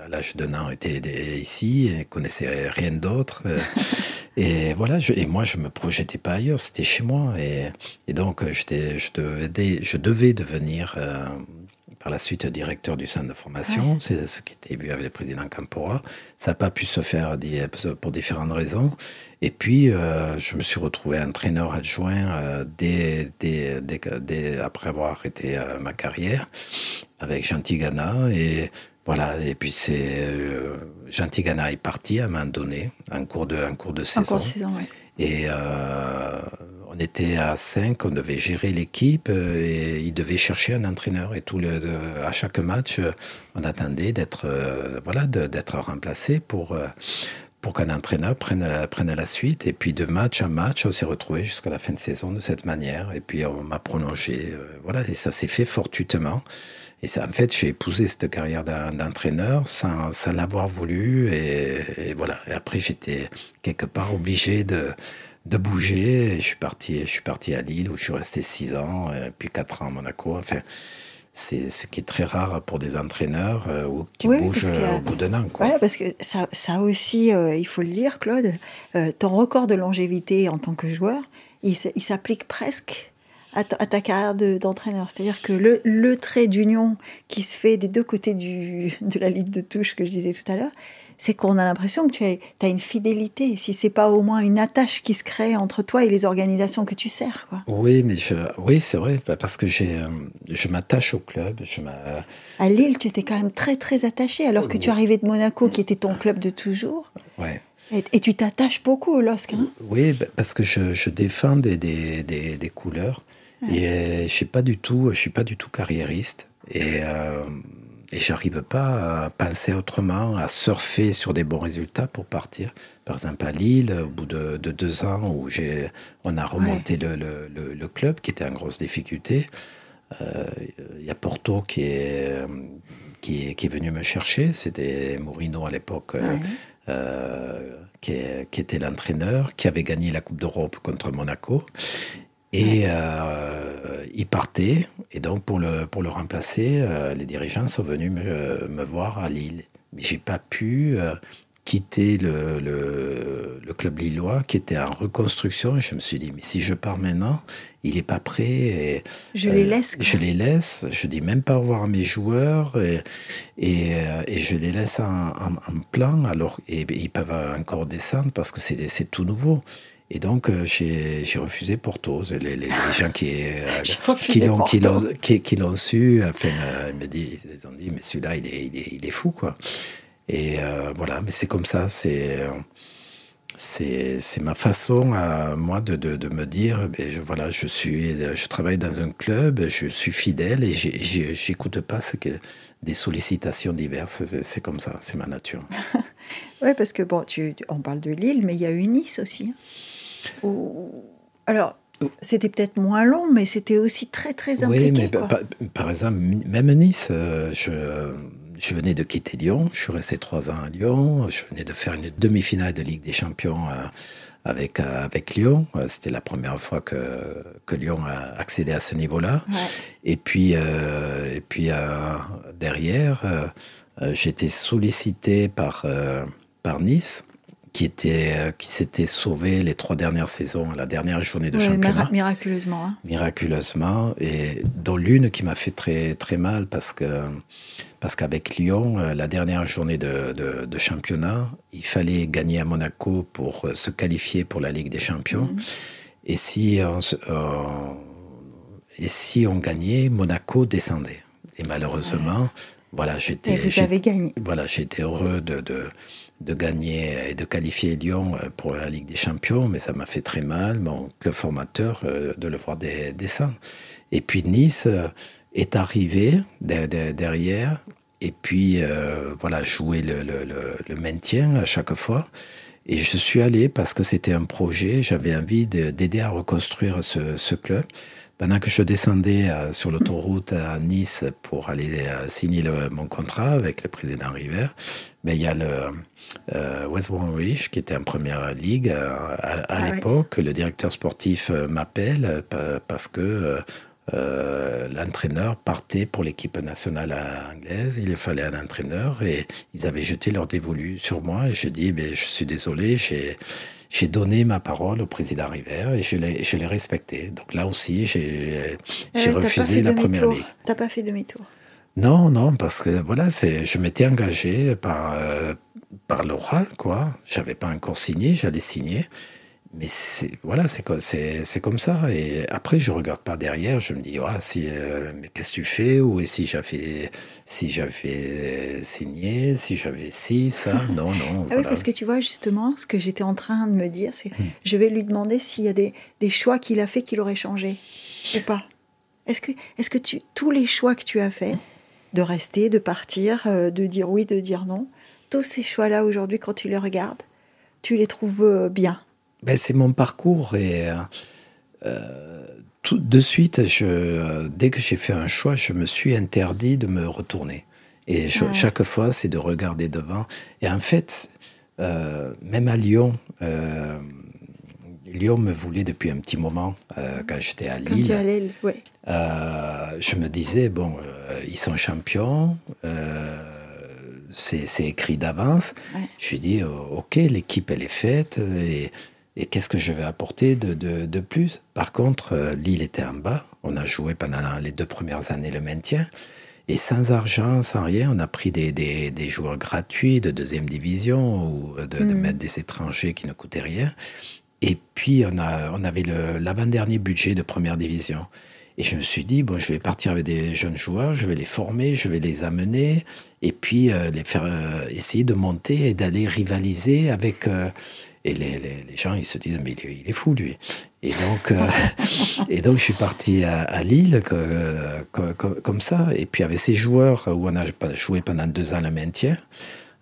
[0.03, 0.99] à l'âge d'un an, était
[1.37, 3.43] ici et connaissait rien d'autre.
[4.37, 7.33] Et voilà, je, et moi, je me projetais pas ailleurs, c'était chez moi.
[7.39, 7.71] Et,
[8.07, 11.25] et donc, je, je, devais, je devais devenir euh,
[11.97, 13.99] par la suite directeur du centre de formation.
[13.99, 16.03] C'est ce qui était vu avec le président Campora.
[16.37, 17.35] Ça n'a pas pu se faire
[17.99, 18.95] pour différentes raisons.
[19.41, 25.13] Et puis, euh, je me suis retrouvé entraîneur adjoint euh, dès, dès, dès, après avoir
[25.13, 26.47] arrêté ma carrière
[27.19, 28.29] avec Gentil Ghana.
[28.31, 28.69] Et
[29.07, 30.75] voilà, et puis c'est euh,
[31.09, 34.37] Gentilgana est parti à un moment donné, en cours de, en cours de saison.
[35.17, 36.41] Et euh,
[36.89, 41.35] on était à 5, on devait gérer l'équipe euh, et il devait chercher un entraîneur.
[41.35, 41.79] Et tout le,
[42.25, 42.99] à chaque match,
[43.55, 44.45] on attendait d'être
[45.05, 46.77] voilà, d'être remplacé pour,
[47.61, 49.67] pour qu'un entraîneur prenne, prenne la suite.
[49.67, 52.41] Et puis de match à match, on s'est retrouvé jusqu'à la fin de saison de
[52.41, 53.13] cette manière.
[53.13, 54.53] Et puis on m'a prolongé.
[54.83, 56.43] voilà, et ça s'est fait fortuitement.
[57.03, 61.31] Et ça, en fait, j'ai épousé cette carrière d'entraîneur sans, sans l'avoir voulu.
[61.31, 62.39] Et, voilà.
[62.47, 63.29] Et après, j'étais
[63.61, 64.89] quelque part obligé de,
[65.45, 66.33] de bouger.
[66.33, 69.11] Et je suis parti, je suis parti à Lille où je suis resté six ans,
[69.37, 70.37] puis quatre ans à Monaco.
[70.37, 70.61] Enfin,
[71.37, 75.15] c'est ce qui est très rare pour des entraîneurs euh, ou qui bougent au bout
[75.15, 75.47] d'un an.
[75.53, 75.77] Quoi.
[75.79, 78.53] parce que ça, ça aussi, euh, il faut le dire, Claude,
[78.95, 81.21] euh, ton record de longévité en tant que joueur,
[81.63, 83.11] il s'applique presque
[83.57, 85.09] à, ta, carrière d'entraîneur.
[85.09, 86.95] C'est-à-dire que le, le trait d'union
[87.27, 90.33] qui se fait des deux côtés du, de la ligne de touche que je disais
[90.33, 90.71] tout à l'heure,
[91.17, 94.39] c'est qu'on a l'impression que tu as, as, une fidélité, si c'est pas au moins
[94.39, 97.47] une attache qui se crée entre toi et les organisations que tu sers.
[97.49, 97.63] Quoi.
[97.65, 100.07] Oui, mais je, oui, c'est vrai, parce que j'ai, euh,
[100.47, 101.59] je m'attache au club.
[101.63, 101.81] Je
[102.59, 105.69] à Lille, tu étais quand même très très attaché, alors que tu arrivais de Monaco,
[105.69, 107.11] qui était ton club de toujours.
[107.39, 107.61] Ouais.
[107.91, 109.53] Et, tu t'attaches beaucoup au LOSC.
[109.53, 113.23] Hein oui, parce que je, je défends des, des, des, des couleurs.
[113.69, 116.49] Et euh, je suis pas du tout, je suis pas du tout carriériste.
[116.69, 117.43] Et, euh,
[118.11, 122.73] et j'arrive pas à penser autrement, à surfer sur des bons résultats pour partir.
[123.03, 125.89] Par exemple à Lille, au bout de, de deux ans où j'ai,
[126.23, 129.47] on a remonté le, le, le, club qui était en grosse difficulté.
[130.11, 130.45] Il euh,
[131.01, 132.45] y a Porto qui est,
[133.21, 134.53] qui est, qui est venu me chercher.
[134.53, 136.15] C'était Mourinho à l'époque.
[136.89, 138.13] Euh, qui,
[138.49, 141.65] qui, était l'entraîneur, qui avait gagné la Coupe d'Europe contre Monaco.
[142.53, 144.87] Et euh, il partait.
[145.11, 149.19] Et donc, pour le, pour le remplacer, euh, les dirigeants sont venus me, me voir
[149.19, 149.63] à Lille.
[149.93, 151.13] Mais j'ai pas pu euh,
[151.65, 155.77] quitter le, le, le, club lillois qui était en reconstruction.
[155.77, 157.41] Et je me suis dit, mais si je pars maintenant,
[157.83, 158.43] il n'est pas prêt.
[158.43, 159.03] Et,
[159.35, 159.97] je les laisse.
[159.99, 160.85] Je les laisse.
[160.89, 162.81] Je dis même pas au revoir à mes joueurs.
[162.81, 163.01] Et,
[163.57, 163.91] et,
[164.25, 166.23] et je les laisse en, en, en, plan.
[166.23, 169.61] Alors, et, ils peuvent encore descendre parce que c'est tout nouveau.
[170.09, 172.23] Et donc, euh, j'ai refusé Porto.
[172.31, 174.63] Les, les, gens qui, euh, qui l'ont
[175.21, 178.65] qui, qui, su, enfin, euh, ils, me dit, ils ont dit, mais celui-là, il est,
[178.65, 179.57] il, est, il est, fou, quoi.
[180.29, 180.57] Et
[180.95, 182.45] voilà, mais c'est comme ça, c'est
[183.59, 188.15] c'est ma façon à moi de, de, de me dire ben, je, voilà je suis
[188.35, 192.29] je travaille dans un club je suis fidèle et j'écoute pas ce que
[192.83, 195.67] des sollicitations diverses c'est comme ça c'est ma nature
[196.61, 199.17] oui parce que bon tu, on parle de Lille mais il y a eu Nice
[199.17, 199.55] aussi hein.
[201.45, 201.77] Alors,
[202.21, 204.91] c'était peut-être moins long, mais c'était aussi très, très impliqué.
[204.91, 205.09] Oui,
[205.61, 208.11] mais par, exemple, même Nice, euh, je,
[208.59, 211.73] je, venais de quitter Lyon, je suis resté trois ans à Lyon, je venais de
[211.73, 213.87] faire une demi-finale de Ligue des Champions euh,
[214.43, 215.65] avec, euh, avec Lyon.
[215.87, 219.41] C'était la première fois que, que Lyon a accédé à ce niveau-là.
[220.03, 221.69] Et puis, et puis
[222.59, 223.23] derrière,
[224.11, 225.85] j'étais sollicité par,
[226.63, 227.25] par Nice
[227.77, 232.09] qui, était, euh, qui s'était sauvé les trois dernières saisons, la dernière journée de championnat.
[232.11, 232.85] Miraculeusement.
[232.87, 232.97] Hein.
[233.03, 234.15] Miraculeusement.
[234.19, 237.05] Et dont l'une qui m'a fait très, très mal parce que
[237.99, 243.27] parce qu'avec Lyon, euh, la dernière journée de, de, championnat, il fallait gagner à Monaco
[243.31, 245.45] pour euh, se qualifier pour la Ligue des Champions.
[245.45, 245.57] Mhm.
[246.25, 246.99] Et, si on,
[248.97, 251.21] et si on gagnait, Monaco descendait.
[251.57, 252.49] Et malheureusement,
[252.91, 253.55] voilà, j'étais.
[253.55, 254.33] vous avez gagné.
[254.43, 255.89] Voilà, j'étais heureux de, de
[256.41, 260.05] de gagner et de qualifier Lyon euh, pour la Ligue des Champions, mais ça m'a
[260.05, 263.55] fait très mal, mon club formateur, euh, de le voir descendre.
[264.11, 265.07] Et puis Nice, euh,
[265.53, 267.79] est arrivé derrière
[268.21, 268.79] et puis
[269.39, 270.45] voilà, jouer le, le,
[270.87, 272.27] le, maintien à chaque fois.
[272.85, 277.55] Et je suis allé parce que c'était un projet, j'avais envie d'aider à reconstruire ce,
[277.55, 277.83] club.
[278.37, 283.51] Pendant que je descendais euh, sur l'autoroute à Nice pour aller euh, signer mon contrat
[283.51, 284.67] avec le président River,
[285.23, 290.37] mais il y a le West Bromwich qui était en première ligue à, ah l'époque.
[290.37, 292.43] Le directeur sportif m'appelle
[292.87, 293.59] parce que
[294.13, 297.13] euh, l'entraîneur partait pour l'équipe nationale
[297.53, 297.99] anglaise.
[298.01, 301.49] Il fallait un entraîneur et ils avaient jeté leur dévolu sur moi.
[301.49, 303.37] Et je dis, mais je suis désolé, j'ai
[304.07, 307.31] donné ma parole au président River et je l'ai respecté.
[307.31, 308.77] Donc là aussi, j'ai
[309.31, 310.43] refusé la première ligue.
[310.65, 311.41] T'as pas fait demi-tour
[311.95, 315.53] Non, non, parce que voilà, je m'étais engagé par, euh,
[316.07, 317.17] par l'oral, quoi.
[317.25, 319.07] J'avais pas encore signé, j'allais signer
[319.73, 319.87] mais
[320.43, 320.83] voilà, c'est
[321.43, 321.99] c'est comme ça.
[322.09, 325.55] Et après, je regarde pas derrière, je me dis, ah, si, euh, mais qu'est-ce que
[325.55, 325.99] tu fais?
[325.99, 327.11] Ou si j'avais
[327.45, 331.47] si j'avais signé, si j'avais si, ça, non, non.
[331.51, 334.13] Ah oui, parce que tu vois, justement, ce que j'étais en train de me dire,
[334.13, 334.45] c'est hmm.
[334.63, 337.35] je vais lui demander s'il y a des, des choix qu'il a fait qu'il aurait
[337.35, 337.77] changé
[338.35, 338.63] ou pas.
[339.27, 341.55] Est-ce que, est que tu, tous les choix que tu as fait,
[342.13, 344.87] de rester, de partir, euh, de dire oui, de dire non,
[345.29, 347.21] tous ces choix-là aujourd'hui, quand tu les regardes,
[347.81, 349.01] tu les trouves euh, bien?
[349.43, 350.91] Ben, C'est mon parcours et
[351.85, 352.45] euh,
[352.81, 356.87] tout de suite, je, dès que j'ai fait un choix, je me suis interdit de
[356.87, 357.65] me retourner.
[358.07, 360.25] Et chaque fois, c'est de regarder devant.
[360.61, 361.29] Et en fait,
[361.81, 363.99] euh, même à Lyon, euh,
[365.05, 368.07] Lyon me voulait depuis un petit moment quand j'étais à Lille.
[368.07, 368.81] Quand Lille, ouais.
[369.05, 370.95] je me disais, bon,
[371.47, 372.57] ils sont champions
[374.29, 375.73] c'est écrit d'avance.
[376.17, 378.39] Je lui dis, ok, l'équipe, elle est faite.
[378.39, 378.91] Et
[379.39, 381.61] et qu'est-ce que je vais apporter de, de, plus?
[381.75, 383.45] Par contre, euh, Lille était en bas.
[383.61, 386.07] On a joué pendant les deux premières années le maintien.
[386.67, 390.67] Et sans argent, sans rien, on a pris des, des, des joueurs gratuits de deuxième
[390.67, 392.17] division ou de, de, hmm.
[392.17, 393.93] mettre des étrangers qui ne coûtaient rien.
[394.63, 396.03] Et puis, on, a, on avait
[396.39, 398.25] l'avant-dernier budget de première division.
[398.79, 401.35] Et je me suis dit, bon, je vais partir avec des jeunes joueurs, je vais
[401.35, 403.05] les former, je vais les amener,
[403.41, 407.47] et puis euh, les faire euh, essayer de monter et d'aller rivaliser avec
[408.27, 410.57] et les, les, gens, ils se disent, mais il est, fou, lui.
[411.01, 411.65] Et donc, euh,
[412.49, 414.21] et donc je suis parti à, Lille
[415.11, 416.09] comme, comme, ça.
[416.15, 419.37] Et puis, avec ces joueurs où on a joué pendant deux ans le maintien,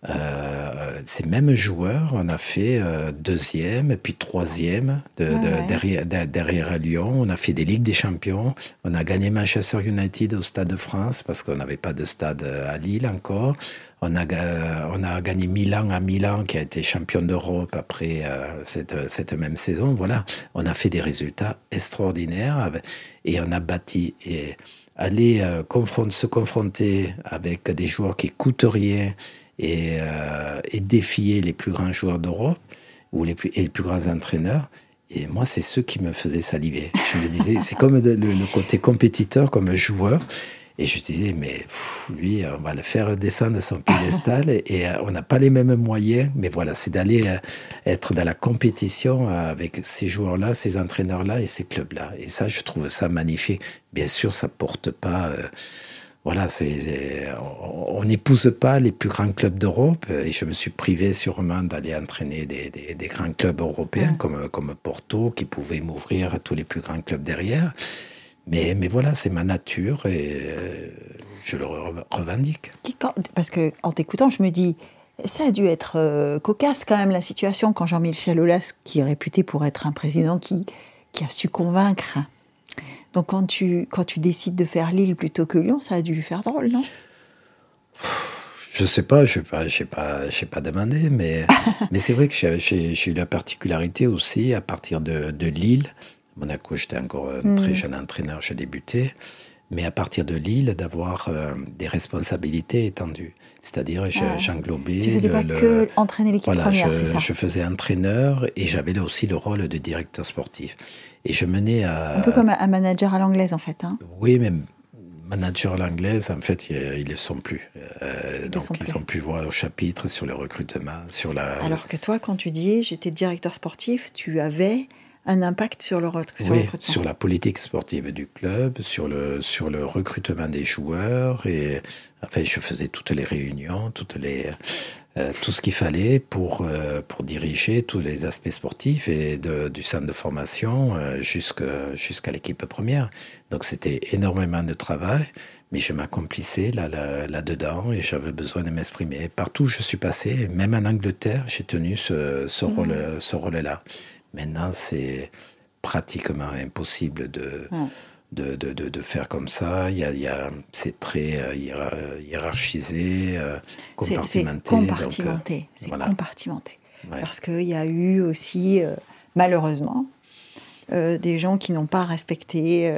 [0.10, 5.32] euh, ces mêmes joueurs, on a fait euh, deuxième, puis troisième de,
[5.68, 7.12] derrière, derrière Lyon.
[7.16, 8.56] On a fait des Ligues des Champions.
[8.84, 12.44] On a gagné Manchester United au Stade de France parce qu'on n'avait pas de stade
[12.44, 13.56] à Lille encore.
[14.02, 14.26] On a,
[14.94, 19.34] on a gagné Milan à Milan, qui a été champion d'Europe après euh, cette, cette,
[19.34, 19.94] même saison.
[19.94, 22.72] Voilà, on a fait des résultats extraordinaires
[23.24, 24.16] et on a bâti.
[24.26, 24.58] Et
[24.96, 25.64] aller euh,
[26.10, 29.14] se confronter avec des joueurs qui coûtent rien
[29.60, 32.60] et, euh, et défier les plus grands joueurs d'Europe
[33.12, 34.70] ou les plus, et les plus grands entraîneurs,
[35.12, 36.92] et moi, c'est ce qui me faisait saliver.
[37.14, 40.20] Je me disais, c'est comme le, le, côté compétiteur, comme joueur.
[40.78, 41.66] Et je disais, mais
[42.18, 45.50] lui, on va le faire descendre de son piédestal et, euh, on n'a pas les
[45.50, 46.30] mêmes moyens.
[46.36, 47.38] Mais voilà, c'est d'aller euh,
[47.86, 52.12] être dans la compétition avec ces joueurs-là, ces entraîneurs-là et ces clubs-là.
[52.20, 53.62] Et ça, je trouve ça magnifique.
[53.94, 55.28] Bien sûr, ça porte pas.
[55.28, 55.44] Euh,
[56.26, 61.14] voilà, c'est, on n'épouse pas les plus grands clubs d'Europe et je me suis privé
[61.14, 66.40] sûrement d'aller entraîner des, des, grands clubs européens comme, comme Porto qui pouvaient m'ouvrir à
[66.40, 67.76] tous les plus grands clubs derrière.
[68.48, 70.90] Mais, mais voilà, c'est ma nature et euh,
[71.44, 72.72] je le revendique.
[73.34, 74.76] Parce que en t'écoutant, je me dis,
[75.24, 79.04] ça a dû être euh, cocasse quand même la situation quand Jean-Michel Aulas, qui est
[79.04, 80.66] réputé pour être un président qui,
[81.12, 82.20] qui a su convaincre.
[83.14, 86.14] Donc quand tu, quand tu décides de faire Lille plutôt que Lyon, ça a dû
[86.14, 86.82] lui faire drôle, non?
[88.74, 91.48] Je sais pas, je n'ai pas, pas, pas demandé, mais,
[91.92, 95.94] mais c'est vrai que j'ai eu la particularité aussi, à partir de, de Lille,
[96.38, 97.76] Monaco, j'étais encore un très mm.
[97.76, 99.14] jeune entraîneur, j'ai débuté.
[99.72, 103.34] Mais à partir de Lille, d'avoir euh, des responsabilités étendues.
[103.62, 105.00] C'est-à-dire, j'englobais.
[105.00, 107.18] Tu faisais pas que entraîner l'équipe voilà, première, c'est ça?
[107.18, 110.78] Je faisais entraîneur et j'avais aussi le rôle de directeur sportif.
[111.26, 112.20] Et je menais à.
[112.20, 113.84] Un peu comme un manager à l'anglaise, en fait.
[113.84, 113.98] Hein.
[114.22, 114.66] Oui, même
[115.28, 117.72] manager à l'anglaise, en fait, ils ne le sont plus.
[118.04, 121.64] Euh, donc, ils sont plus voix au chapitre sur le recrutement, sur la.
[121.64, 124.88] Alors que toi, quand tu dis j'étais directeur sportif, tu avais
[125.26, 126.10] un impact sur le,
[126.40, 131.46] sur oui, sur la politique sportive du club, sur le, sur le recrutement des joueurs.
[131.48, 131.82] Et
[132.24, 134.52] enfin, je faisais toutes les réunions, toutes les,
[135.18, 136.68] euh, tout ce qu'il fallait pour,
[137.08, 143.10] pour diriger tous les aspects sportifs et du centre de formation jusqu'à l'équipe première.
[143.50, 145.26] Donc c'était énormément de travail,
[145.72, 149.30] mais je m'accomplissais là-dedans là, dedans et j'avais besoin de m'exprimer.
[149.30, 152.74] Partout où je suis passé, même en Angleterre, j'ai tenu ce, ce mmh.
[152.76, 152.96] rôle,
[153.34, 153.84] rôle-là.
[154.36, 155.32] Maintenant, c'est
[155.82, 157.68] pratiquement impossible de,
[158.32, 159.90] de, de, de, faire comme ça.
[159.90, 163.58] Il y a, il y a, c'est très euh, hiérarchisé, euh,
[163.96, 164.62] compartimenté.
[164.64, 165.70] C'est compartimenté.
[165.76, 166.80] c'est compartimenté.
[167.10, 168.96] Parce qu'il y a eu aussi, euh,
[169.36, 170.06] malheureusement,
[170.90, 172.94] des gens qui n'ont pas respecté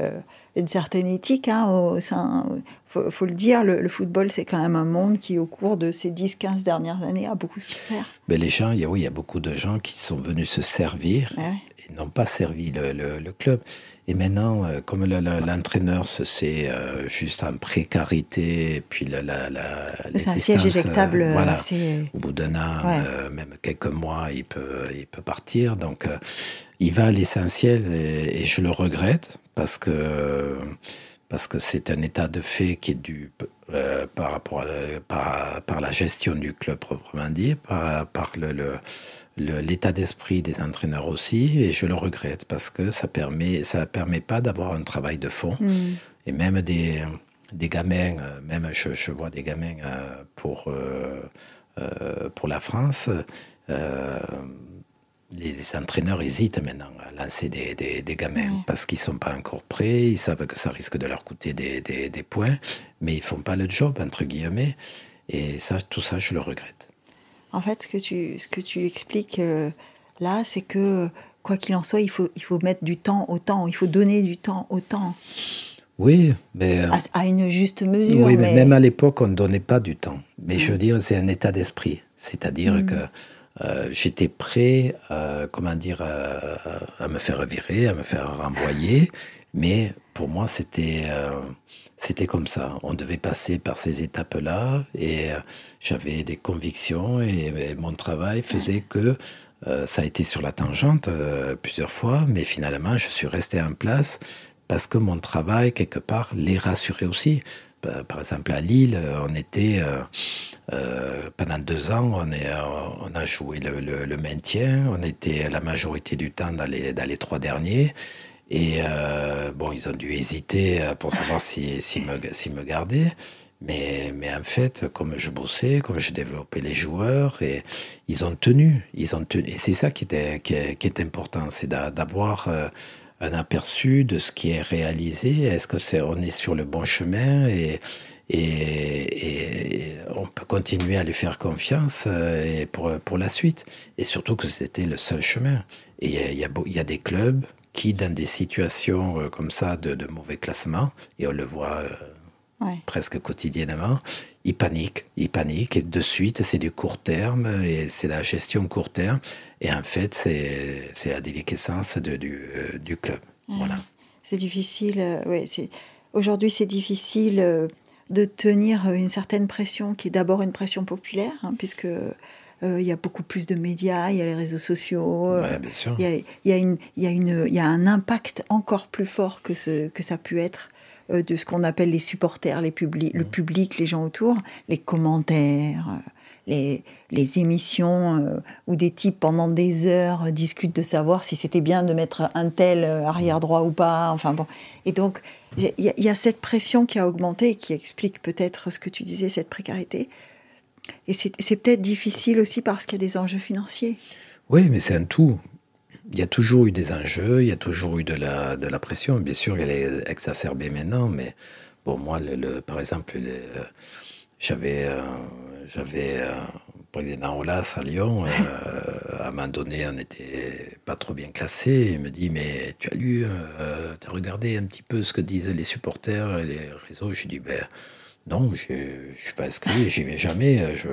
[0.58, 2.46] une certaine éthique hein, au sein.
[2.88, 5.92] Faut, faut le dire, le, football, c'est quand même un monde qui, au cours de
[5.92, 8.06] ces 10-15 dernières années, a beaucoup souffert.
[8.28, 10.18] Mais les gens, il y a, oui, il y a beaucoup de gens qui sont
[10.18, 13.60] venus se servir et n'ont pas servi le, le, club.
[14.08, 19.92] Et maintenant, euh, comme l'entraîneur, c'est euh, juste en précarité, et puis la, la, la
[20.16, 21.22] c'est un siège éjectable.
[21.24, 21.58] Euh, voilà,
[22.14, 25.76] au bout d'un an, même quelques mois, il peut, il peut partir.
[25.76, 26.08] Donc,
[26.80, 30.58] il va à l'essentiel et, je le regrette parce que
[31.30, 33.32] parce que c'est un état de fait qui est dû
[34.16, 34.66] par rapport à,
[35.06, 40.62] par, par, la gestion du club proprement dit, par, par le, le l'état d'esprit des
[40.62, 44.84] entraîneurs aussi, et je le regrette parce que ça permet, ça permet pas d'avoir un
[44.84, 45.58] travail de fond.
[45.60, 45.96] Mm.
[46.28, 47.04] Et même des,
[47.52, 51.22] des gamins, euh, même je, je vois des gamins euh, pour, euh,
[52.36, 53.10] pour la France,
[55.32, 60.08] les, entraîneurs hésitent maintenant à lancer des, des, gamins parce qu'ils sont pas encore prêts,
[60.08, 62.58] ils savent que ça risque de leur coûter des, des points,
[63.02, 64.76] mais ils font pas le job, entre guillemets.
[65.30, 66.90] Et ça, tout ça, je le regrette.
[67.52, 69.70] En fait, ce que tu, ce que tu expliques euh,
[70.20, 71.10] là, c'est que
[71.44, 73.88] quoi qu'il en soit, il faut, il faut mettre du temps au temps, il faut
[73.88, 75.16] donner du temps au temps.
[75.98, 76.82] Oui, mais...
[76.82, 78.20] Euh, à, une juste mesure.
[78.20, 80.20] Oui, mais, même à l'époque, on ne donnait pas du temps.
[80.46, 82.04] Mais je veux dire, c'est un état d'esprit.
[82.16, 82.86] C'est-à-dire mm.
[82.86, 82.96] que
[83.62, 84.96] euh, j'étais prêt,
[85.52, 89.10] comment dire, à me faire virer, à me faire renvoyer.
[89.54, 91.06] Mais pour moi, c'était
[91.98, 92.78] c'était comme ça.
[92.84, 95.40] On devait passer par ces étapes-là et euh,
[95.80, 99.18] j'avais des convictions et, mon travail faisait que
[99.66, 103.60] euh, ça a été sur la tangente euh, plusieurs fois, mais finalement, je suis resté
[103.60, 104.20] en place
[104.68, 107.42] parce que mon travail, quelque part, les rassurait aussi.
[107.82, 109.82] Par exemple, à Lille, on était,
[111.38, 116.66] pendant deux ans, on, a joué le, maintien, on était la majorité du temps dans
[116.70, 117.94] les, trois derniers.
[118.50, 123.14] Et euh, bon, ils ont dû hésiter euh, pour savoir s'ils si, me, si gardaient.
[123.60, 127.40] Mais, en fait, comme je bossais, comme je développais les joueurs,
[128.08, 128.88] ils ont tenu.
[128.94, 129.08] Et
[129.58, 132.70] c'est ça qui, est, important, c'est d'avoir euh,
[133.20, 135.44] un aperçu de ce qui est réalisé.
[135.44, 137.80] Est-ce que c'est on est sur le bon chemin et,
[138.30, 143.66] et, et, on peut continuer à lui faire confiance et pour, pour la suite?
[143.98, 145.64] Et surtout que c'était le seul chemin.
[146.00, 147.44] Et il y a, y, a, il y a des clubs
[147.78, 151.84] qui, dans des situations euh, comme ça de, mauvais classement, et on le voit
[152.62, 154.00] euh, presque quotidiennement,
[154.48, 158.68] ils paniquent, ils paniquent, et de suite, c'est du court terme, et c'est la gestion
[158.68, 159.20] court terme,
[159.62, 163.20] et en fait, c'est la déliquescence de, du, euh, du, club.
[163.48, 163.76] Voilà.
[164.24, 165.70] C'est difficile, oui,
[166.14, 167.68] aujourd'hui, c'est difficile
[168.10, 171.86] de tenir une certaine pression qui est d'abord une pression populaire, hein, puisque
[172.64, 175.40] euh, il y a beaucoup plus de médias, il y a les réseaux sociaux.
[176.00, 180.04] Il y a, y, a y a un impact encore plus fort que, ce, que
[180.04, 180.77] ça a pu être euh,
[181.10, 182.74] de ce qu'on appelle les supporters, les
[183.14, 186.10] le public, les gens autour, les commentaires, euh,
[186.48, 191.84] les, les émissions où des types pendant des heures discutent de savoir si c'était bien
[191.84, 194.12] de mettre un tel arrière droit ou pas.
[194.12, 194.48] Enfin bon.
[194.86, 195.22] Et donc,
[195.58, 198.90] il y, y, a cette pression qui a augmenté et qui explique peut-être ce que
[198.90, 200.08] tu disais, cette précarité.
[201.08, 203.98] Et c'est peut-être difficile aussi parce qu'il y a des enjeux financiers.
[204.50, 205.40] Oui, mais c'est un tout.
[206.12, 208.68] Il y a toujours eu des enjeux, il y a toujours eu de la, de
[208.68, 209.20] la pression.
[209.20, 211.36] Bien sûr, elle est exacerbée maintenant, mais
[211.86, 213.20] bon, moi, le, par exemple,
[214.40, 215.02] j'avais euh,
[215.66, 216.32] j'avais euh,
[216.94, 218.26] président Olas à Lyon.
[218.26, 218.30] Euh,
[219.20, 221.92] à un moment donné, on n'était pas trop bien classé.
[221.94, 223.26] Il me dit Mais tu as lu,
[224.00, 227.14] tu as regardé un petit peu ce que disent les supporters et les réseaux?
[227.14, 227.68] Je lui dis Ben
[228.30, 230.90] non, je ne suis pas inscrit, j'y vais jamais, je,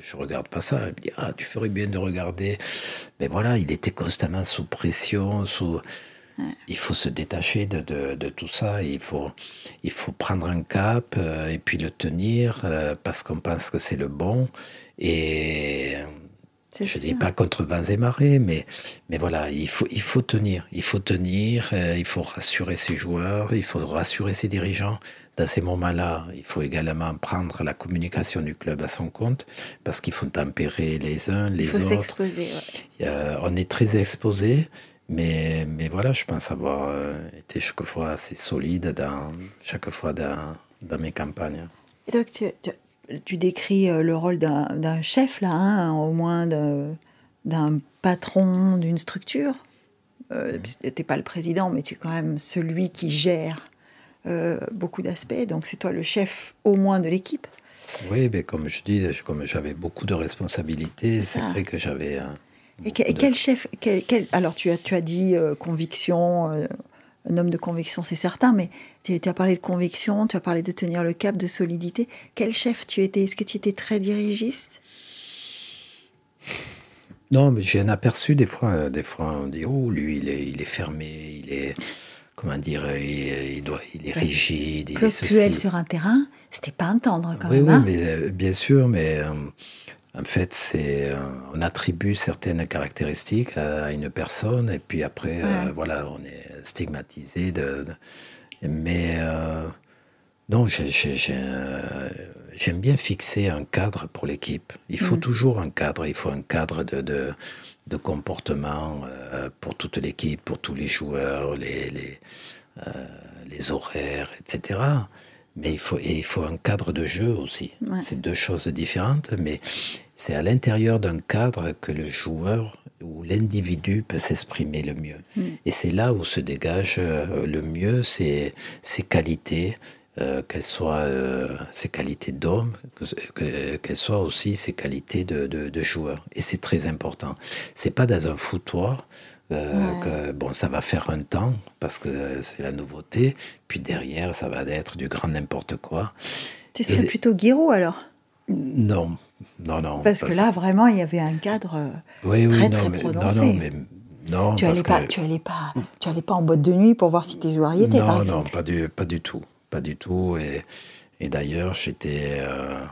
[0.00, 0.80] je, regarde pas ça.
[0.80, 2.58] Il me dit, ah, tu ferais bien de regarder.
[3.20, 5.80] Mais voilà, il était constamment sous pression, sous...
[6.66, 7.80] Il faut se détacher de,
[8.14, 9.30] de, tout ça, il faut,
[9.84, 13.78] il faut prendre un cap euh, et puis le tenir euh, parce qu'on pense que
[13.78, 14.48] c'est le bon.
[14.98, 15.94] Et,
[16.80, 18.64] Je ne dis pas contre vents et marées, mais,
[19.10, 20.66] mais voilà, il faut, il faut tenir.
[20.72, 24.98] Il faut tenir, euh, il faut rassurer ses joueurs, il faut rassurer ses dirigeants.
[25.36, 29.46] Dans ces moments-là, il faut également prendre la communication du club à son compte,
[29.82, 31.88] parce qu'il faut tempérer les uns, les il faut autres.
[31.88, 32.50] s'exposer.
[33.00, 34.68] on est très exposé,
[35.08, 40.12] mais, mais voilà, je pense avoir euh, été chaque fois assez solide dans, chaque fois
[40.12, 40.52] dans,
[40.82, 41.68] dans mes campagnes.
[42.06, 42.44] Et donc, tu,
[43.24, 49.54] tu décris euh, le rôle d'un chef, là, hein, au moins d'un patron d'une structure.
[50.30, 53.68] Euh, tu n'es pas le président, mais tu es quand même celui qui gère
[54.26, 55.46] euh, beaucoup d'aspects.
[55.46, 57.46] Donc c'est toi le chef au moins de l'équipe.
[58.10, 62.20] Oui, mais comme je dis, comme j'avais beaucoup de responsabilités, c'est vrai que j'avais...
[62.84, 66.48] et quel chef quel, Alors tu as, tu as dit conviction,
[67.28, 68.66] un homme de conviction, c'est certain, mais
[69.04, 72.08] tu, as parlé de conviction, tu as parlé de tenir le cap, de solidité.
[72.34, 73.24] Quel chef tu étais?
[73.24, 74.80] Est-ce que tu étais très dirigiste?
[77.30, 78.70] Non, mais j'ai un aperçu des fois.
[78.70, 81.74] Euh, des fois, on dit oh, lui, il est, il est fermé, il est
[82.42, 84.90] comment dire, il, doit, il est rigide.
[84.90, 87.64] Il sur un terrain, c'était pas un tendre quand même.
[87.64, 87.82] Oui, hein.
[87.86, 89.32] mais euh, bien sûr, mais euh,
[90.18, 91.12] en fait, c'est
[91.54, 95.40] on attribue certaines caractéristiques à une personne et puis après,
[95.74, 97.52] voilà, on est stigmatisé.
[97.52, 97.86] De,
[98.62, 99.66] mais euh,
[100.48, 102.08] non, euh,
[102.54, 104.72] j'aime bien fixer un cadre pour l'équipe.
[104.88, 105.20] Il faut mm.
[105.20, 106.06] toujours un cadre.
[106.06, 107.32] Il faut un cadre de, de,
[107.96, 112.18] comportement euh, pour toute l'équipe, pour tous les joueurs, les, les,
[113.50, 114.80] les, horaires, etc.
[115.56, 117.72] Mais il faut, et il faut un cadre de jeu aussi.
[118.00, 119.60] C'est deux choses différentes, mais
[120.16, 125.18] c'est à l'intérieur d'un cadre que le joueur où l'individu peut s'exprimer le mieux.
[125.36, 125.42] Mm.
[125.66, 129.76] Et c'est là où se dégage euh, le mieux ses, ses qualités,
[130.18, 132.72] euh, qu'elles soient euh, ses qualités d'homme,
[133.34, 136.24] qu'elles soient aussi ses qualités de, de, joueur.
[136.34, 137.36] Et c'est très important.
[137.74, 139.06] C'est pas dans un foutoir.
[139.50, 143.36] que, bon, ça va faire un temps parce que c'est la nouveauté,
[143.68, 146.12] puis derrière, ça va être du grand n'importe quoi.
[146.72, 148.02] Tu serais plutôt Guiraud alors?
[148.48, 149.16] Non,
[149.64, 150.00] non, non.
[150.02, 151.92] Parce que là, vraiment, il y avait un cadre
[152.24, 153.40] euh, très, très prononcé.
[153.40, 153.70] Non, non, mais
[154.30, 157.10] non, tu n'allais pas, tu allais pas, tu allais pas en boîte de nuit pour
[157.10, 158.24] voir si tes joueurs y étaient, non, par.
[158.24, 159.42] Non, pas du, pas du tout,
[159.72, 160.36] pas du tout.
[160.36, 160.62] Et,
[161.18, 162.84] et d'ailleurs, j'étais euh,